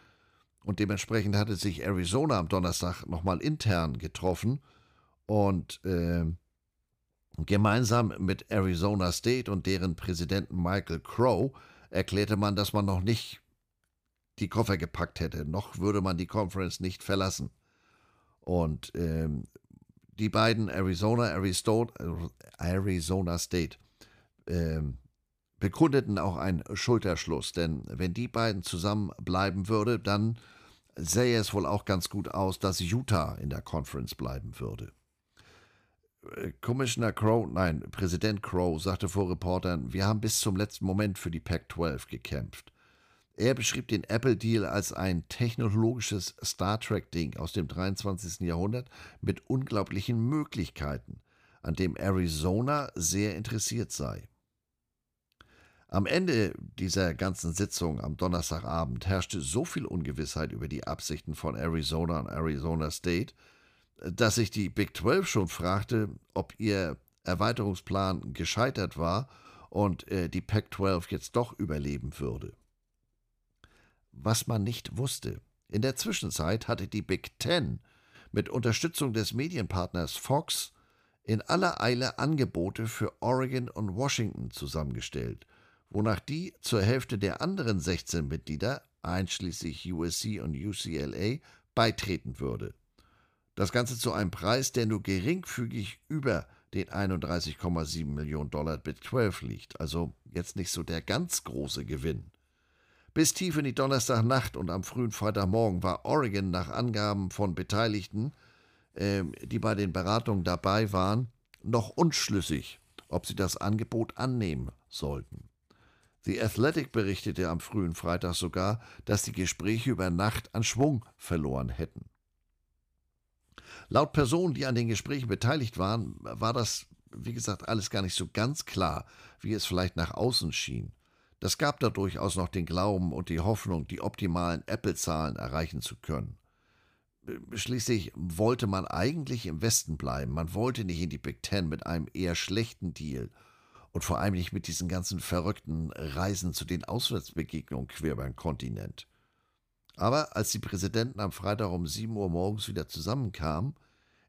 [0.63, 4.59] und dementsprechend hatte sich Arizona am Donnerstag nochmal intern getroffen
[5.25, 6.25] und äh,
[7.45, 11.51] gemeinsam mit Arizona State und deren Präsidenten Michael Crow
[11.89, 13.41] erklärte man, dass man noch nicht
[14.39, 17.49] die Koffer gepackt hätte, noch würde man die Conference nicht verlassen.
[18.41, 19.45] Und ähm,
[20.19, 21.29] die beiden Arizona,
[22.57, 23.77] Arizona State
[24.45, 24.81] äh,
[25.59, 30.37] bekundeten auch einen Schulterschluss, denn wenn die beiden zusammenbleiben würde, dann
[30.95, 34.91] sähe es wohl auch ganz gut aus, dass Utah in der Conference bleiben würde.
[36.35, 41.17] Äh, Commissioner Crow, nein, Präsident Crow sagte vor Reportern, wir haben bis zum letzten Moment
[41.17, 42.73] für die Pac-12 gekämpft.
[43.37, 48.39] Er beschrieb den Apple-Deal als ein technologisches Star Trek-Ding aus dem 23.
[48.39, 48.89] Jahrhundert
[49.21, 51.21] mit unglaublichen Möglichkeiten,
[51.61, 54.27] an dem Arizona sehr interessiert sei.
[55.87, 61.55] Am Ende dieser ganzen Sitzung am Donnerstagabend herrschte so viel Ungewissheit über die Absichten von
[61.55, 63.35] Arizona und Arizona State,
[64.03, 69.29] dass sich die Big 12 schon fragte, ob ihr Erweiterungsplan gescheitert war
[69.69, 72.56] und äh, die Pac 12 jetzt doch überleben würde.
[74.19, 77.79] Was man nicht wusste, in der Zwischenzeit hatte die Big Ten
[78.31, 80.73] mit Unterstützung des Medienpartners Fox
[81.23, 85.45] in aller Eile Angebote für Oregon und Washington zusammengestellt,
[85.89, 91.37] wonach die zur Hälfte der anderen 16 Mitglieder, einschließlich USC und UCLA,
[91.75, 92.73] beitreten würde.
[93.55, 99.41] Das Ganze zu einem Preis, der nur geringfügig über den 31,7 Millionen Dollar Bit 12
[99.43, 99.79] liegt.
[99.79, 102.31] Also jetzt nicht so der ganz große Gewinn.
[103.17, 108.31] Bis tief in die Donnerstagnacht und am frühen Freitagmorgen war Oregon nach Angaben von Beteiligten,
[108.93, 111.31] äh, die bei den Beratungen dabei waren,
[111.63, 115.49] noch unschlüssig, ob sie das Angebot annehmen sollten.
[116.25, 121.69] The Athletic berichtete am frühen Freitag sogar, dass die Gespräche über Nacht an Schwung verloren
[121.69, 122.05] hätten.
[123.89, 128.13] Laut Personen, die an den Gesprächen beteiligt waren, war das, wie gesagt, alles gar nicht
[128.13, 129.07] so ganz klar,
[129.39, 130.91] wie es vielleicht nach außen schien.
[131.39, 135.95] Das gab da durchaus noch den Glauben und die Hoffnung, die optimalen Apple-Zahlen erreichen zu
[135.95, 136.37] können.
[137.53, 141.85] Schließlich wollte man eigentlich im Westen bleiben, man wollte nicht in die Big Ten mit
[141.85, 143.29] einem eher schlechten Deal
[143.91, 149.07] und vor allem nicht mit diesen ganzen verrückten Reisen zu den Auswärtsbegegnungen quer beim Kontinent.
[149.97, 153.75] Aber als die Präsidenten am Freitag um 7 Uhr morgens wieder zusammenkamen,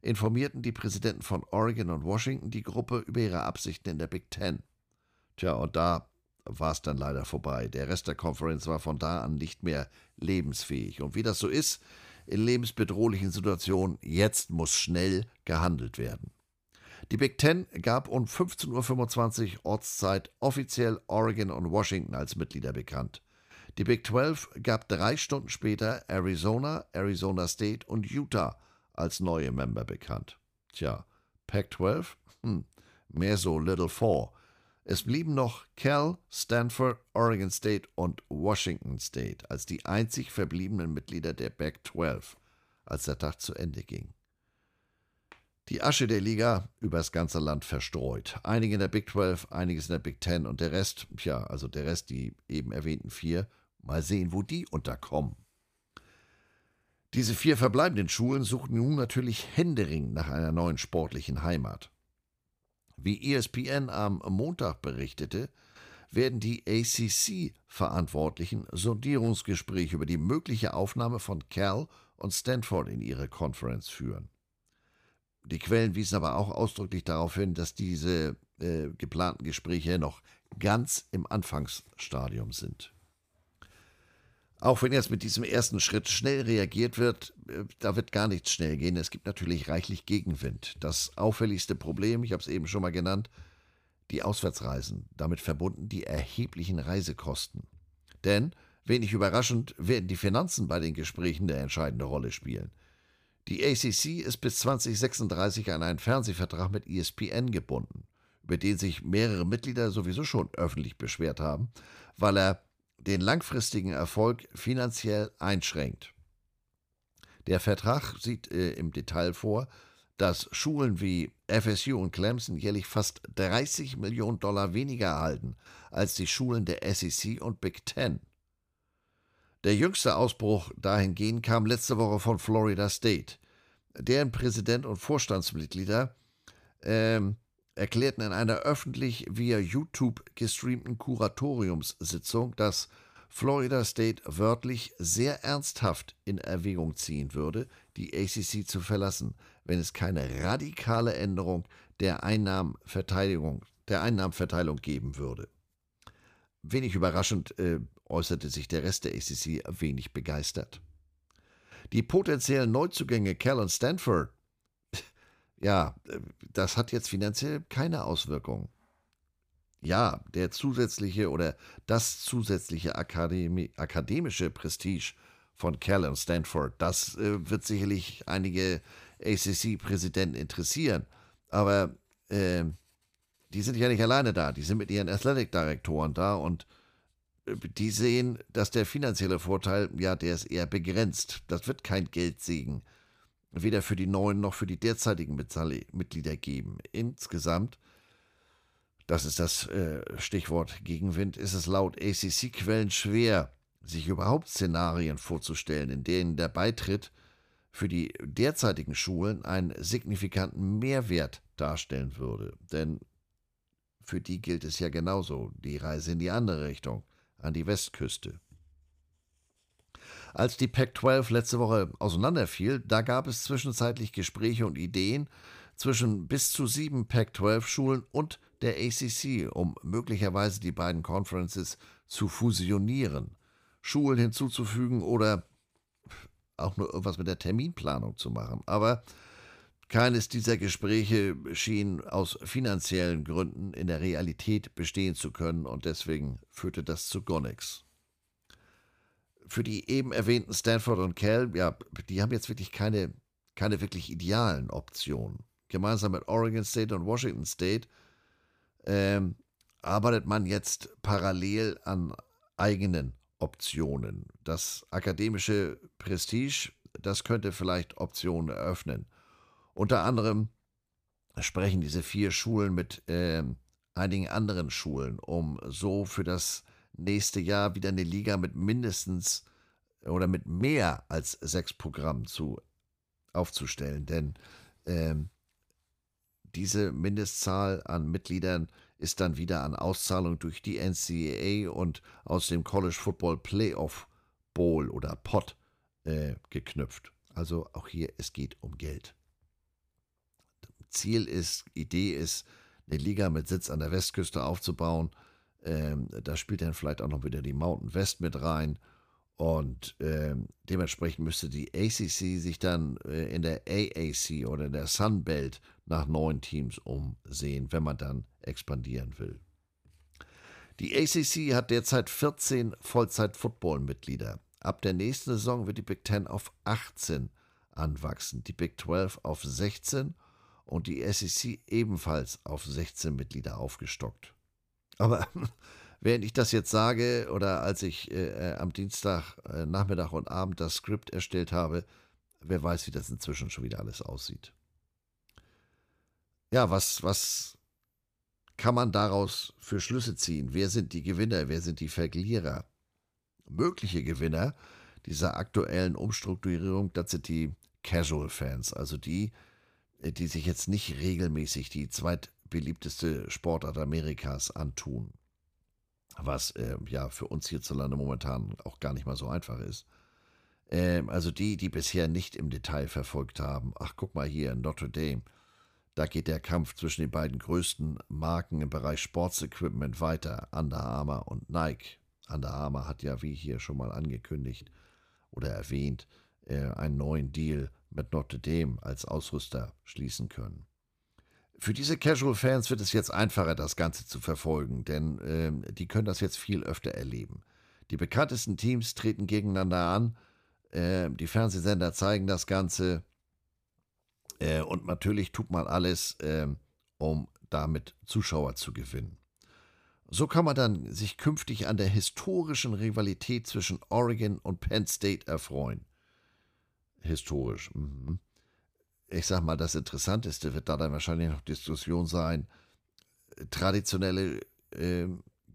[0.00, 4.30] informierten die Präsidenten von Oregon und Washington die Gruppe über ihre Absichten in der Big
[4.30, 4.62] Ten.
[5.36, 6.08] Tja, und da
[6.48, 7.68] war es dann leider vorbei.
[7.68, 11.00] Der Rest der Konferenz war von da an nicht mehr lebensfähig.
[11.02, 11.80] Und wie das so ist,
[12.26, 16.32] in lebensbedrohlichen Situationen, jetzt muss schnell gehandelt werden.
[17.10, 23.22] Die Big Ten gab um 15.25 Uhr Ortszeit offiziell Oregon und Washington als Mitglieder bekannt.
[23.78, 28.58] Die Big 12 gab drei Stunden später Arizona, Arizona State und Utah
[28.92, 30.38] als neue Member bekannt.
[30.72, 31.06] Tja,
[31.46, 32.16] Pac 12?
[32.42, 32.64] Hm,
[33.08, 34.32] mehr so Little Four.
[34.90, 41.34] Es blieben noch Cal, Stanford, Oregon State und Washington State als die einzig verbliebenen Mitglieder
[41.34, 42.38] der Pac 12,
[42.86, 44.14] als der Tag zu Ende ging.
[45.68, 48.40] Die Asche der Liga übers ganze Land verstreut.
[48.44, 51.68] Einige in der Big 12, einiges in der Big 10 und der Rest, ja, also
[51.68, 53.46] der Rest, die eben erwähnten vier,
[53.82, 55.36] Mal sehen, wo die unterkommen.
[57.12, 61.90] Diese vier verbleibenden Schulen suchten nun natürlich händeringend nach einer neuen sportlichen Heimat.
[63.00, 65.48] Wie ESPN am Montag berichtete,
[66.10, 71.86] werden die ACC-Verantwortlichen Sondierungsgespräche über die mögliche Aufnahme von Cal
[72.16, 74.30] und Stanford in ihre Conference führen.
[75.44, 80.20] Die Quellen wiesen aber auch ausdrücklich darauf hin, dass diese äh, geplanten Gespräche noch
[80.58, 82.92] ganz im Anfangsstadium sind.
[84.60, 88.50] Auch wenn jetzt mit diesem ersten Schritt schnell reagiert wird, äh, da wird gar nichts
[88.50, 88.96] schnell gehen.
[88.96, 90.74] Es gibt natürlich reichlich Gegenwind.
[90.80, 93.30] Das auffälligste Problem, ich habe es eben schon mal genannt,
[94.10, 97.64] die Auswärtsreisen, damit verbunden die erheblichen Reisekosten.
[98.24, 98.52] Denn,
[98.84, 102.72] wenig überraschend, werden die Finanzen bei den Gesprächen eine entscheidende Rolle spielen.
[103.46, 108.04] Die ACC ist bis 2036 an einen Fernsehvertrag mit ESPN gebunden,
[108.42, 111.70] über den sich mehrere Mitglieder sowieso schon öffentlich beschwert haben,
[112.16, 112.62] weil er
[112.98, 116.12] den langfristigen Erfolg finanziell einschränkt.
[117.46, 119.68] Der Vertrag sieht äh, im Detail vor,
[120.18, 125.56] dass Schulen wie FSU und Clemson jährlich fast 30 Millionen Dollar weniger erhalten
[125.90, 128.20] als die Schulen der SEC und Big Ten.
[129.64, 133.36] Der jüngste Ausbruch dahingehend kam letzte Woche von Florida State.
[133.96, 136.14] Deren Präsident und Vorstandsmitglieder
[136.82, 137.36] ähm,
[137.78, 142.88] erklärten in einer öffentlich via YouTube gestreamten Kuratoriumssitzung, dass
[143.28, 149.92] Florida State wörtlich sehr ernsthaft in Erwägung ziehen würde, die ACC zu verlassen, wenn es
[149.92, 151.68] keine radikale Änderung
[152.00, 155.48] der Einnahmenverteilung, der Einnahmenverteilung geben würde.
[156.62, 160.80] Wenig überraschend äh, äußerte sich der Rest der ACC wenig begeistert.
[161.92, 164.30] Die potenziellen Neuzugänge Cal und Stanford
[165.60, 165.94] ja,
[166.52, 168.68] das hat jetzt finanziell keine Auswirkung.
[169.80, 171.56] Ja, der zusätzliche oder
[171.86, 175.14] das zusätzliche Akademi akademische Prestige
[175.54, 178.80] von Cal und Stanford, das äh, wird sicherlich einige
[179.24, 181.06] ACC-Präsidenten interessieren.
[181.48, 181.94] Aber
[182.28, 182.64] äh,
[183.50, 186.66] die sind ja nicht alleine da, die sind mit ihren Athletic-Direktoren da und
[187.46, 191.42] äh, die sehen, dass der finanzielle Vorteil, ja, der ist eher begrenzt.
[191.46, 192.82] Das wird kein Geldsegen,
[193.50, 196.78] weder für die neuen noch für die derzeitigen Mitglieder geben.
[196.92, 197.78] Insgesamt,
[199.06, 205.90] das ist das äh, Stichwort Gegenwind, ist es laut ACC-Quellen schwer, sich überhaupt Szenarien vorzustellen,
[205.90, 207.12] in denen der Beitritt
[207.70, 212.56] für die derzeitigen Schulen einen signifikanten Mehrwert darstellen würde.
[212.72, 213.00] Denn
[214.02, 217.04] für die gilt es ja genauso, die Reise in die andere Richtung,
[217.38, 218.40] an die Westküste.
[220.34, 225.28] Als die Pac-12 letzte Woche auseinanderfiel, da gab es zwischenzeitlich Gespräche und Ideen
[225.76, 233.36] zwischen bis zu sieben Pac-12-Schulen und der ACC, um möglicherweise die beiden Conferences zu fusionieren,
[233.80, 235.48] Schulen hinzuzufügen oder
[236.56, 238.62] auch nur irgendwas mit der Terminplanung zu machen.
[238.66, 239.04] Aber
[239.88, 246.40] keines dieser Gespräche schien aus finanziellen Gründen in der Realität bestehen zu können und deswegen
[246.50, 247.84] führte das zu gar nichts.
[249.48, 251.76] Für die eben erwähnten Stanford und Cal, ja,
[252.08, 253.12] die haben jetzt wirklich keine,
[253.54, 255.44] keine wirklich idealen Optionen.
[255.68, 257.88] Gemeinsam mit Oregon State und Washington State
[258.84, 259.36] ähm,
[259.82, 262.14] arbeitet man jetzt parallel an
[262.56, 264.26] eigenen Optionen.
[264.44, 269.06] Das akademische Prestige, das könnte vielleicht Optionen eröffnen.
[269.74, 270.48] Unter anderem
[271.38, 273.44] sprechen diese vier Schulen mit äh,
[273.94, 276.64] einigen anderen Schulen, um so für das
[276.98, 279.44] nächste Jahr wieder eine Liga mit mindestens
[280.02, 282.60] oder mit mehr als sechs Programmen zu,
[283.32, 284.06] aufzustellen.
[284.06, 284.34] Denn
[284.84, 285.14] äh,
[286.54, 288.68] diese Mindestzahl an Mitgliedern
[288.98, 294.08] ist dann wieder an Auszahlung durch die NCAA und aus dem College Football Playoff
[294.54, 295.56] Bowl oder Pot
[296.04, 297.12] äh, geknüpft.
[297.34, 299.14] Also auch hier, es geht um Geld.
[300.88, 302.44] Ziel ist, Idee ist,
[302.88, 305.10] eine Liga mit Sitz an der Westküste aufzubauen.
[305.64, 308.78] Ähm, da spielt dann vielleicht auch noch wieder die Mountain West mit rein.
[309.36, 315.22] Und ähm, dementsprechend müsste die ACC sich dann äh, in der AAC oder der Sun
[315.22, 319.38] Belt nach neuen Teams umsehen, wenn man dann expandieren will.
[320.80, 324.40] Die ACC hat derzeit 14 Vollzeit-Football-Mitglieder.
[324.60, 327.30] Ab der nächsten Saison wird die Big Ten auf 18
[327.72, 330.14] anwachsen, die Big 12 auf 16
[330.64, 334.34] und die SEC ebenfalls auf 16 Mitglieder aufgestockt.
[334.98, 335.26] Aber
[336.00, 340.60] während ich das jetzt sage oder als ich äh, am Dienstag äh, Nachmittag und Abend
[340.60, 341.84] das Skript erstellt habe,
[342.40, 344.52] wer weiß, wie das inzwischen schon wieder alles aussieht.
[346.52, 347.58] Ja, was, was
[348.56, 350.48] kann man daraus für Schlüsse ziehen?
[350.52, 351.48] Wer sind die Gewinner?
[351.48, 352.64] Wer sind die Verlierer?
[353.48, 354.54] Mögliche Gewinner
[355.06, 359.32] dieser aktuellen Umstrukturierung, das sind die Casual Fans, also die,
[360.02, 361.88] äh, die sich jetzt nicht regelmäßig die
[362.48, 365.12] zweitbeliebteste Sportart Amerikas antun.
[366.16, 369.86] Was äh, ja für uns hierzulande momentan auch gar nicht mal so einfach ist.
[370.70, 373.72] Ähm, also die, die bisher nicht im Detail verfolgt haben.
[373.78, 375.22] Ach, guck mal hier, Notre Dame.
[375.94, 381.28] Da geht der Kampf zwischen den beiden größten Marken im Bereich Sportsequipment weiter, Under Armour
[381.28, 381.98] und Nike.
[382.28, 384.70] Under Armour hat ja, wie hier schon mal angekündigt
[385.30, 386.08] oder erwähnt,
[386.46, 390.67] äh, einen neuen Deal mit Notre Dame als Ausrüster schließen können.
[391.58, 395.18] Für diese Casual-Fans wird es jetzt einfacher, das Ganze zu verfolgen, denn
[395.66, 397.42] äh, die können das jetzt viel öfter erleben.
[397.90, 400.16] Die bekanntesten Teams treten gegeneinander an,
[400.70, 403.02] äh, die Fernsehsender zeigen das Ganze
[404.38, 406.58] äh, und natürlich tut man alles, ähm,
[406.98, 409.16] um damit Zuschauer zu gewinnen.
[410.10, 415.26] So kann man dann sich künftig an der historischen Rivalität zwischen Oregon und Penn State
[415.26, 415.84] erfreuen
[417.02, 417.70] historisch.
[417.74, 418.18] Mhm.
[419.10, 422.46] Ich sag mal, das Interessanteste wird da dann wahrscheinlich noch Diskussion sein.
[423.50, 424.40] Traditionelle
[424.72, 425.06] äh,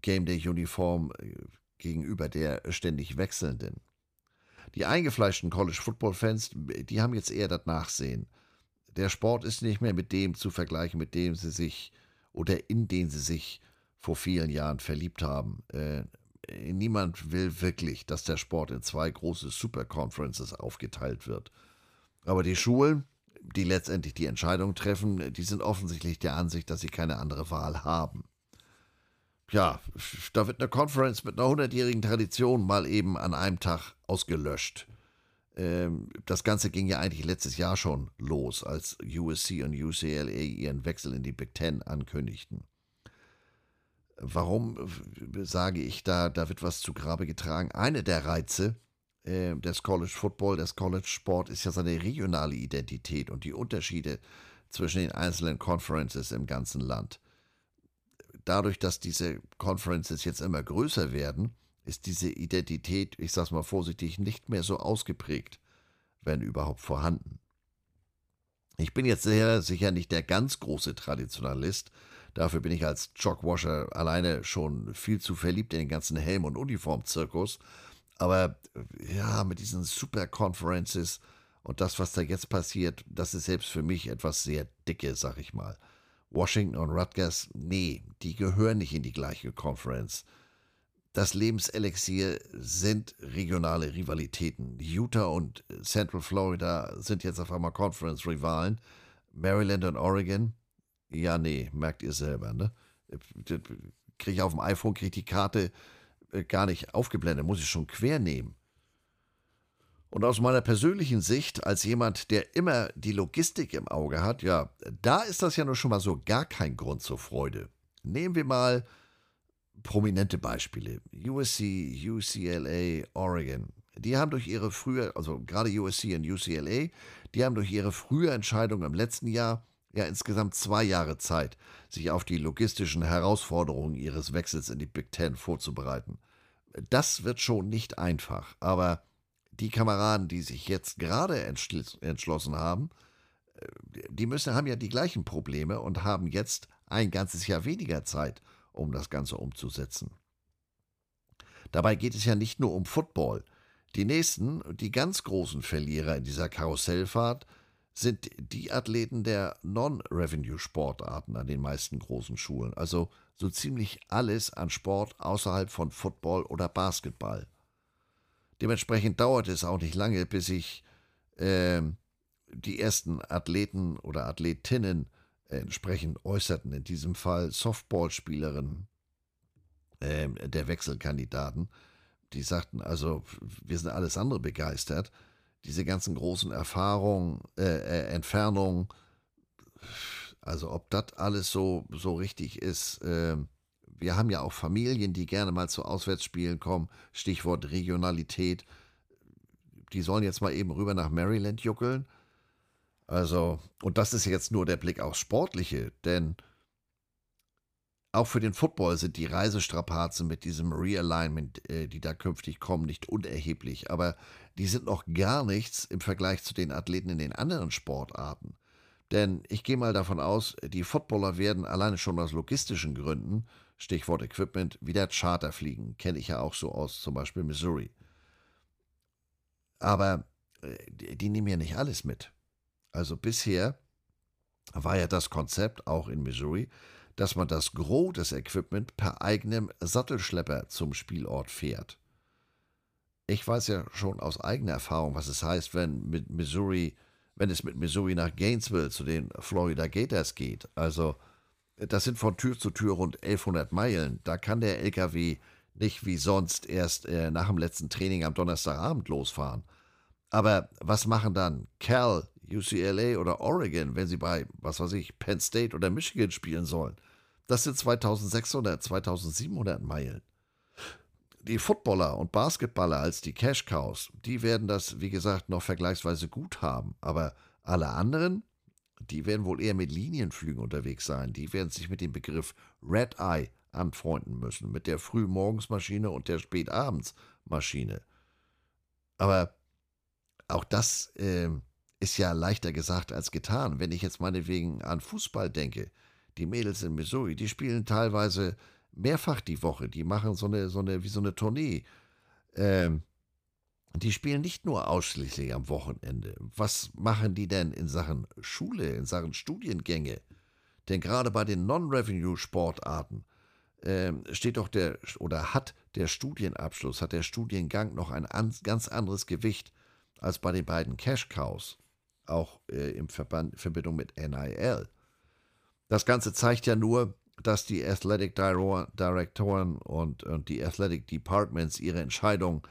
[0.02, 1.34] Game Day Uniform äh,
[1.78, 3.80] gegenüber der ständig wechselnden.
[4.74, 8.26] Die eingefleischten College Football Fans, die haben jetzt eher das Nachsehen.
[8.96, 11.92] Der Sport ist nicht mehr mit dem zu vergleichen, mit dem sie sich
[12.32, 13.60] oder in den sie sich
[13.98, 15.62] vor vielen Jahren verliebt haben.
[15.68, 16.04] Äh,
[16.72, 21.50] niemand will wirklich, dass der Sport in zwei große Super-Conferences aufgeteilt wird.
[22.24, 23.04] Aber die Schulen,
[23.56, 27.84] die letztendlich die Entscheidung treffen, die sind offensichtlich der Ansicht, dass sie keine andere Wahl
[27.84, 28.24] haben.
[29.50, 29.78] Ja,
[30.32, 34.86] da wird eine Conference mit einer hundertjährigen Tradition mal eben an einem Tag ausgelöscht.
[35.56, 40.84] Ähm, das Ganze ging ja eigentlich letztes Jahr schon los, als USC und UCLA ihren
[40.84, 42.64] Wechsel in die Big Ten ankündigten.
[44.16, 44.88] Warum
[45.34, 47.70] äh, sage ich da, da wird was zu Grabe getragen?
[47.72, 48.76] Eine der Reize
[49.24, 54.18] äh, des College Football, des College Sport ist ja seine regionale Identität und die Unterschiede
[54.70, 57.20] zwischen den einzelnen Conferences im ganzen Land.
[58.44, 61.54] Dadurch, dass diese Conferences jetzt immer größer werden,
[61.84, 65.58] ist diese Identität, ich sag's mal vorsichtig, nicht mehr so ausgeprägt,
[66.22, 67.38] wenn überhaupt vorhanden.
[68.76, 71.92] Ich bin jetzt sehr sicher nicht der ganz große Traditionalist.
[72.34, 76.56] Dafür bin ich als Jogwasher alleine schon viel zu verliebt in den ganzen Helm- und
[76.56, 77.60] Uniformzirkus.
[78.18, 78.58] Aber
[79.14, 81.20] ja, mit diesen Super Conferences
[81.62, 85.38] und das, was da jetzt passiert, das ist selbst für mich etwas sehr dicke, sag
[85.38, 85.78] ich mal.
[86.30, 90.24] Washington und Rutgers, nee, die gehören nicht in die gleiche Conference.
[91.12, 94.78] Das Lebenselixier sind regionale Rivalitäten.
[94.80, 98.80] Utah und Central Florida sind jetzt auf einmal Conference-Rivalen.
[99.32, 100.54] Maryland und Oregon,
[101.10, 102.72] ja, nee, merkt ihr selber, ne?
[104.18, 105.70] Kriege ich auf dem iPhone, kriege die Karte
[106.34, 108.54] äh, gar nicht aufgeblendet, muss ich schon quer nehmen.
[110.10, 114.70] Und aus meiner persönlichen Sicht, als jemand, der immer die Logistik im Auge hat, ja,
[115.02, 117.68] da ist das ja nur schon mal so gar kein Grund zur Freude.
[118.04, 118.84] Nehmen wir mal
[119.82, 121.00] prominente Beispiele.
[121.12, 123.68] USC, UCLA, Oregon.
[123.96, 126.88] Die haben durch ihre frühe, also gerade USC und UCLA,
[127.34, 129.66] die haben durch ihre frühe Entscheidung im letzten Jahr
[129.96, 131.56] ja insgesamt zwei Jahre Zeit,
[131.88, 136.18] sich auf die logistischen Herausforderungen ihres Wechsels in die Big Ten vorzubereiten.
[136.90, 139.02] Das wird schon nicht einfach, aber
[139.52, 142.90] die Kameraden, die sich jetzt gerade entschlossen haben,
[143.54, 143.66] äh,
[144.10, 148.42] die müssen, haben ja die gleichen Probleme und haben jetzt ein ganzes Jahr weniger Zeit,
[148.72, 150.10] um das Ganze umzusetzen.
[151.70, 153.44] Dabei geht es ja nicht nur um Football.
[153.94, 157.46] Die nächsten, die ganz großen Verlierer in dieser Karussellfahrt
[157.94, 164.68] sind die Athleten der Non-Revenue-Sportarten an den meisten großen Schulen, also so ziemlich alles an
[164.68, 167.46] Sport außerhalb von Football oder Basketball.
[168.60, 170.84] Dementsprechend dauert es auch nicht lange, bis sich
[171.36, 171.82] äh,
[172.52, 175.06] die ersten Athleten oder Athletinnen
[175.48, 178.88] entsprechend äußerten, in diesem Fall Softballspielerinnen
[180.00, 181.68] äh, der Wechselkandidaten,
[182.32, 183.22] die sagten, also
[183.62, 185.12] wir sind alles andere begeistert.
[185.64, 188.88] Diese ganzen großen Erfahrungen, äh, äh, Entfernungen,
[190.40, 193.36] also ob das alles so, so richtig ist, äh,
[193.86, 198.66] wir haben ja auch Familien, die gerne mal zu Auswärtsspielen kommen, Stichwort Regionalität.
[199.92, 202.06] Die sollen jetzt mal eben rüber nach Maryland juckeln
[203.06, 206.36] also, und das ist jetzt nur der Blick aufs Sportliche, denn
[208.12, 212.86] auch für den Football sind die Reisestrapazen mit diesem Realignment, äh, die da künftig kommen,
[212.86, 214.16] nicht unerheblich, aber
[214.58, 218.56] die sind noch gar nichts im Vergleich zu den Athleten in den anderen Sportarten.
[219.10, 223.46] Denn ich gehe mal davon aus, die Footballer werden alleine schon aus logistischen Gründen,
[223.76, 225.96] Stichwort Equipment, wieder Charter fliegen.
[225.98, 227.90] Kenne ich ja auch so aus, zum Beispiel Missouri.
[229.78, 230.24] Aber
[230.62, 232.32] äh, die nehmen ja nicht alles mit.
[232.92, 233.78] Also bisher
[234.72, 236.68] war ja das Konzept auch in Missouri,
[237.16, 241.98] dass man das Gros des Equipment per eigenem Sattelschlepper zum Spielort fährt.
[243.26, 246.94] Ich weiß ja schon aus eigener Erfahrung, was es heißt, wenn mit Missouri,
[247.36, 250.68] wenn es mit Missouri nach Gainesville zu den Florida Gators geht.
[250.74, 251.16] Also
[251.76, 254.20] das sind von Tür zu Tür rund 1100 Meilen.
[254.24, 255.38] Da kann der LKW
[255.74, 259.64] nicht wie sonst erst äh, nach dem letzten Training am Donnerstagabend losfahren.
[260.30, 265.40] Aber was machen dann Cal, UCLA oder Oregon, wenn sie bei, was weiß ich, Penn
[265.40, 266.96] State oder Michigan spielen sollen.
[267.46, 270.22] Das sind 2600, 2700 Meilen.
[271.46, 276.28] Die Footballer und Basketballer als die Cash Cows, die werden das, wie gesagt, noch vergleichsweise
[276.28, 276.94] gut haben.
[277.02, 278.44] Aber alle anderen,
[278.98, 281.34] die werden wohl eher mit Linienflügen unterwegs sein.
[281.34, 286.38] Die werden sich mit dem Begriff Red Eye anfreunden müssen, mit der Frühmorgensmaschine und der
[286.38, 288.00] Spätabendsmaschine.
[289.18, 289.54] Aber
[290.48, 291.50] auch das äh,
[292.00, 293.80] ist ja leichter gesagt als getan.
[293.80, 295.90] Wenn ich jetzt meinetwegen an Fußball denke,
[296.38, 298.56] die Mädels in Missouri, die spielen teilweise
[298.96, 301.84] mehrfach die Woche, die machen so eine, so eine, wie so eine Tournee.
[302.56, 303.02] Ähm,
[303.96, 306.34] die spielen nicht nur ausschließlich am Wochenende.
[306.38, 310.20] Was machen die denn in Sachen Schule, in Sachen Studiengänge?
[310.88, 313.24] Denn gerade bei den Non-Revenue-Sportarten
[313.82, 318.88] äh, steht doch der oder hat der Studienabschluss, hat der Studiengang noch ein an, ganz
[318.88, 319.72] anderes Gewicht
[320.18, 321.78] als bei den beiden Cash Cows
[322.26, 324.88] auch äh, Verband, Verbindung mit NIL.
[325.88, 332.00] Das Ganze zeigt ja nur, dass die Athletic Directoren und, und die Athletic Departments ihre
[332.00, 332.66] Entscheidung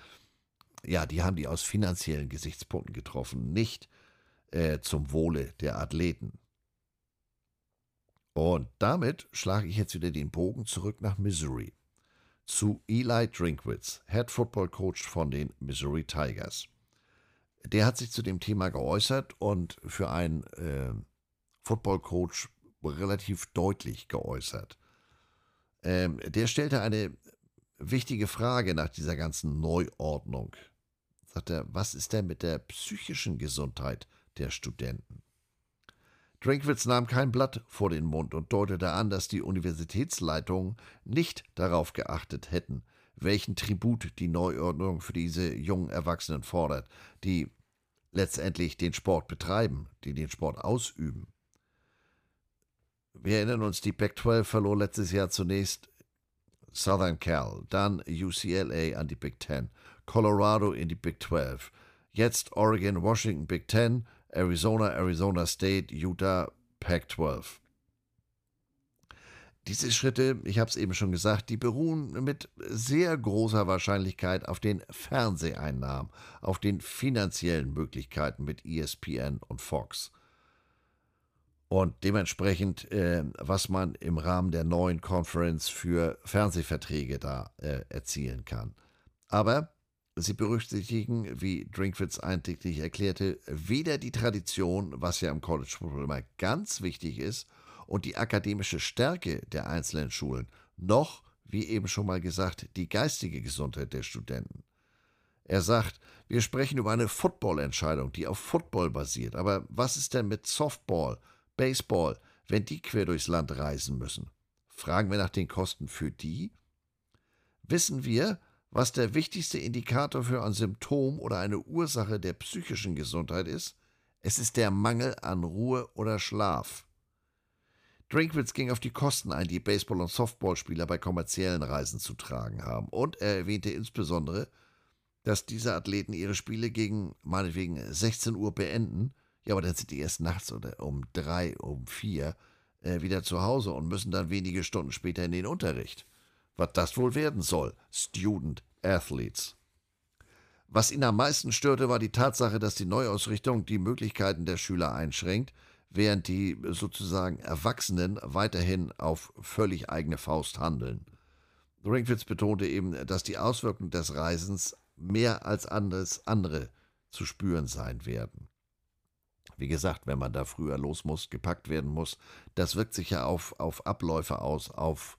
[0.85, 3.89] ja, die haben die aus finanziellen Gesichtspunkten getroffen, nicht
[4.51, 6.39] äh, zum Wohle der Athleten.
[8.33, 11.73] Und damit schlage ich jetzt wieder den Bogen zurück nach Missouri
[12.45, 16.67] zu Eli Drinkwitz, Head Football Coach von den Missouri Tigers.
[17.65, 20.93] Der hat sich zu dem Thema geäußert und für einen äh,
[21.61, 22.49] Football Coach
[22.85, 24.77] relativ deutlich geäußert.
[25.83, 27.15] Ähm, der stellte eine
[27.77, 30.55] wichtige Frage nach dieser ganzen Neuordnung.
[31.25, 34.07] Sagt er, was ist denn mit der psychischen Gesundheit
[34.37, 35.21] der Studenten?
[36.39, 40.75] Drinkwitz nahm kein Blatt vor den Mund und deutete an, dass die Universitätsleitungen
[41.05, 42.83] nicht darauf geachtet hätten,
[43.15, 46.89] welchen Tribut die Neuordnung für diese jungen Erwachsenen fordert,
[47.23, 47.49] die
[48.11, 51.27] letztendlich den Sport betreiben, die den Sport ausüben.
[53.13, 55.89] Wir erinnern uns, die Pac-12 verlor letztes Jahr zunächst
[56.73, 59.69] Southern Cal, dann UCLA an die Big Ten,
[60.05, 61.71] Colorado in die Big 12,
[62.11, 67.59] jetzt Oregon, Washington Big Ten, Arizona, Arizona State, Utah, Pac-12.
[69.67, 74.59] Diese Schritte, ich habe es eben schon gesagt, die beruhen mit sehr großer Wahrscheinlichkeit auf
[74.59, 76.11] den Fernseheinnahmen,
[76.41, 80.11] auf den finanziellen Möglichkeiten mit ESPN und Fox.
[81.73, 88.45] Und dementsprechend, äh, was man im Rahmen der neuen Conference für Fernsehverträge da äh, erzielen
[88.45, 88.75] kann.
[89.27, 89.73] Aber
[90.15, 96.21] Sie berücksichtigen, wie Drinkwitz einträglich erklärte, weder die Tradition, was ja im College Football immer
[96.37, 97.47] ganz wichtig ist,
[97.87, 100.47] und die akademische Stärke der einzelnen Schulen,
[100.77, 104.63] noch, wie eben schon mal gesagt, die geistige Gesundheit der Studenten.
[105.43, 109.35] Er sagt, wir sprechen über eine Football-Entscheidung, die auf Football basiert.
[109.35, 111.17] Aber was ist denn mit Softball,
[111.55, 114.29] Baseball, wenn die quer durchs Land reisen müssen?
[114.69, 116.51] Fragen wir nach den Kosten für die?
[117.63, 118.39] Wissen wir,
[118.71, 123.77] was der wichtigste Indikator für ein Symptom oder eine Ursache der psychischen Gesundheit ist?
[124.21, 126.87] Es ist der Mangel an Ruhe oder Schlaf.
[128.09, 132.63] Drinkwitz ging auf die Kosten ein, die Baseball- und Softballspieler bei kommerziellen Reisen zu tragen
[132.63, 132.87] haben.
[132.89, 134.47] Und er erwähnte insbesondere,
[135.23, 139.13] dass diese Athleten ihre Spiele gegen meinetwegen 16 Uhr beenden.
[139.45, 142.35] Ja, aber dann sind die erst nachts oder um drei, um vier
[142.81, 146.05] äh, wieder zu Hause und müssen dann wenige Stunden später in den Unterricht
[146.57, 147.73] was das wohl werden soll.
[147.91, 149.55] Student Athletes.
[150.67, 154.93] Was ihn am meisten störte, war die Tatsache, dass die Neuausrichtung die Möglichkeiten der Schüler
[154.93, 155.53] einschränkt,
[155.89, 161.05] während die sozusagen Erwachsenen weiterhin auf völlig eigene Faust handeln.
[161.85, 166.69] Ringfitz betonte eben, dass die Auswirkungen des Reisens mehr als anderes andere
[167.11, 168.47] zu spüren sein werden.
[169.63, 172.17] Wie gesagt, wenn man da früher los muss, gepackt werden muss,
[172.53, 175.17] das wirkt sich ja auf, auf Abläufe aus, auf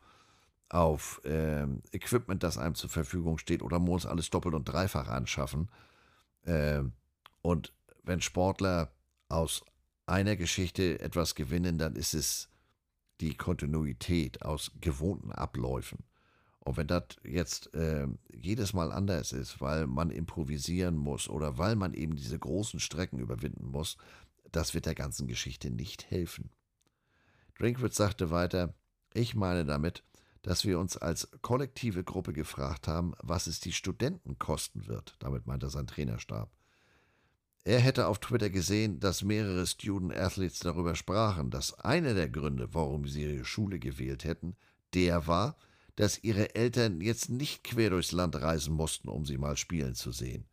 [0.69, 5.71] auf äh, Equipment, das einem zur Verfügung steht, oder muss alles doppelt und dreifach anschaffen.
[6.43, 6.83] Äh,
[7.41, 7.73] und
[8.03, 8.91] wenn Sportler
[9.31, 9.65] aus
[10.05, 12.51] einer Geschichte etwas gewinnen, dann ist es
[13.23, 16.05] die Kontinuität aus gewohnten Abläufen.
[16.65, 21.77] Und wenn das jetzt äh, jedes Mal anders ist, weil man improvisieren muss oder weil
[21.77, 23.99] man eben diese großen Strecken überwinden muss,
[24.57, 26.51] das wird der ganzen Geschichte nicht helfen.
[27.59, 28.75] Drinkwitz sagte weiter,
[29.13, 30.03] ich meine damit,
[30.43, 35.17] dass wir uns als kollektive Gruppe gefragt haben, was es die Studenten kosten wird.
[35.19, 36.51] Damit meint er sein Trainerstab.
[37.65, 42.75] Er hätte auf Twitter gesehen, dass mehrere Student Athletes darüber sprachen, dass einer der Gründe,
[42.75, 44.55] warum sie ihre Schule gewählt hätten,
[44.93, 45.57] der war,
[45.97, 50.13] dass ihre Eltern jetzt nicht quer durchs Land reisen mussten, um sie mal spielen zu
[50.13, 50.45] sehen.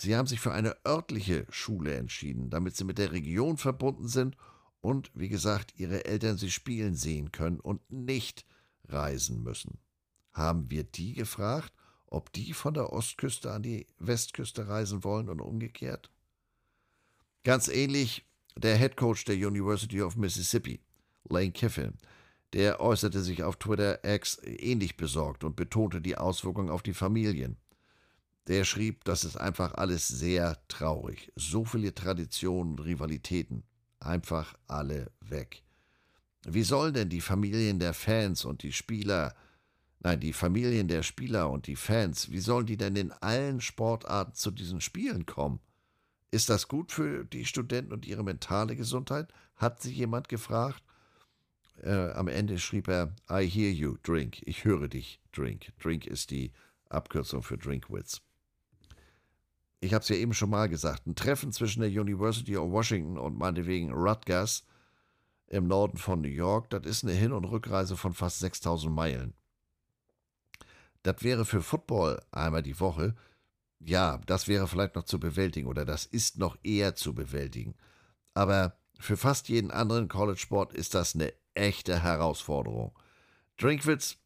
[0.00, 4.36] Sie haben sich für eine örtliche Schule entschieden, damit sie mit der Region verbunden sind
[4.80, 8.46] und, wie gesagt, ihre Eltern sie spielen sehen können und nicht
[8.88, 9.78] reisen müssen.
[10.32, 11.72] Haben wir die gefragt,
[12.06, 16.10] ob die von der Ostküste an die Westküste reisen wollen und umgekehrt?
[17.42, 18.24] Ganz ähnlich
[18.56, 20.80] der Head Coach der University of Mississippi,
[21.28, 21.94] Lane Kiffin,
[22.52, 27.56] der äußerte sich auf Twitter X ähnlich besorgt und betonte die Auswirkungen auf die Familien.
[28.48, 31.30] Der schrieb, das ist einfach alles sehr traurig.
[31.36, 33.62] So viele Traditionen und Rivalitäten.
[34.00, 35.62] Einfach alle weg.
[36.46, 39.34] Wie sollen denn die Familien der Fans und die Spieler,
[40.00, 44.34] nein, die Familien der Spieler und die Fans, wie sollen die denn in allen Sportarten
[44.34, 45.60] zu diesen Spielen kommen?
[46.30, 49.30] Ist das gut für die Studenten und ihre mentale Gesundheit?
[49.56, 50.82] Hat sich jemand gefragt?
[51.82, 54.40] Äh, am Ende schrieb er, I hear you, drink.
[54.46, 55.72] Ich höre dich, drink.
[55.80, 56.52] Drink ist die
[56.88, 58.22] Abkürzung für Drinkwitz.
[59.80, 63.16] Ich habe es ja eben schon mal gesagt, ein Treffen zwischen der University of Washington
[63.16, 64.64] und meinetwegen Rutgers
[65.46, 69.34] im Norden von New York, das ist eine Hin- und Rückreise von fast 6000 Meilen.
[71.02, 73.14] Das wäre für Football einmal die Woche
[73.80, 77.74] ja, das wäre vielleicht noch zu bewältigen oder das ist noch eher zu bewältigen.
[78.34, 82.96] Aber für fast jeden anderen College-Sport ist das eine echte Herausforderung.
[83.56, 84.16] Drinkwitz,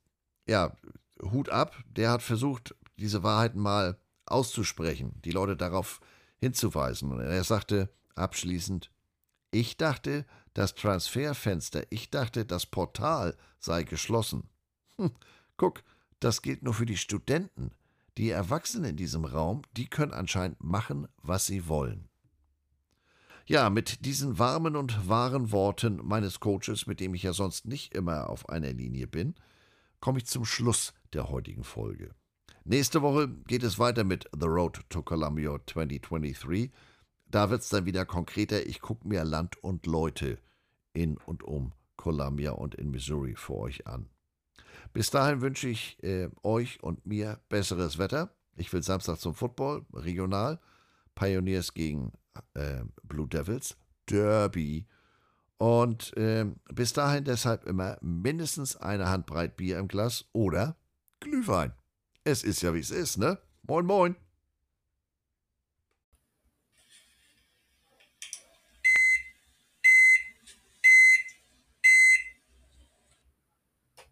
[0.47, 0.77] ja,
[1.21, 6.01] Hut ab, der hat versucht, diese Wahrheiten mal auszusprechen, die Leute darauf
[6.39, 7.13] hinzuweisen.
[7.13, 8.91] Und er sagte abschließend,
[9.51, 10.25] ich dachte,
[10.55, 14.49] das Transferfenster, ich dachte, das Portal sei geschlossen.
[14.97, 15.13] Hm,
[15.57, 15.83] guck,
[16.21, 17.73] das gilt nur für die Studenten.
[18.19, 22.09] Die Erwachsenen in diesem Raum, die können anscheinend machen, was sie wollen.
[23.47, 27.95] Ja, mit diesen warmen und wahren Worten meines Coaches, mit dem ich ja sonst nicht
[27.95, 29.35] immer auf einer Linie bin,
[30.01, 32.15] komme ich zum Schluss der heutigen Folge.
[32.65, 36.71] Nächste Woche geht es weiter mit The Road to Columbia 2023.
[37.27, 38.65] Da wird es dann wieder konkreter.
[38.67, 40.39] Ich gucke mir Land und Leute
[40.93, 44.09] in und um Columbia und in Missouri für euch an.
[44.93, 48.33] Bis dahin wünsche ich äh, euch und mir besseres Wetter.
[48.55, 50.61] Ich will Samstag zum Football, regional.
[51.17, 52.13] Pioneers gegen
[52.55, 53.77] äh, Blue Devils,
[54.09, 54.87] Derby.
[55.59, 60.77] Und äh, bis dahin deshalb immer mindestens eine Handbreit Bier im Glas oder
[61.19, 61.73] Glühwein.
[62.25, 63.39] Es ist ja wie es ist, ne?
[63.63, 64.17] Moin, moin.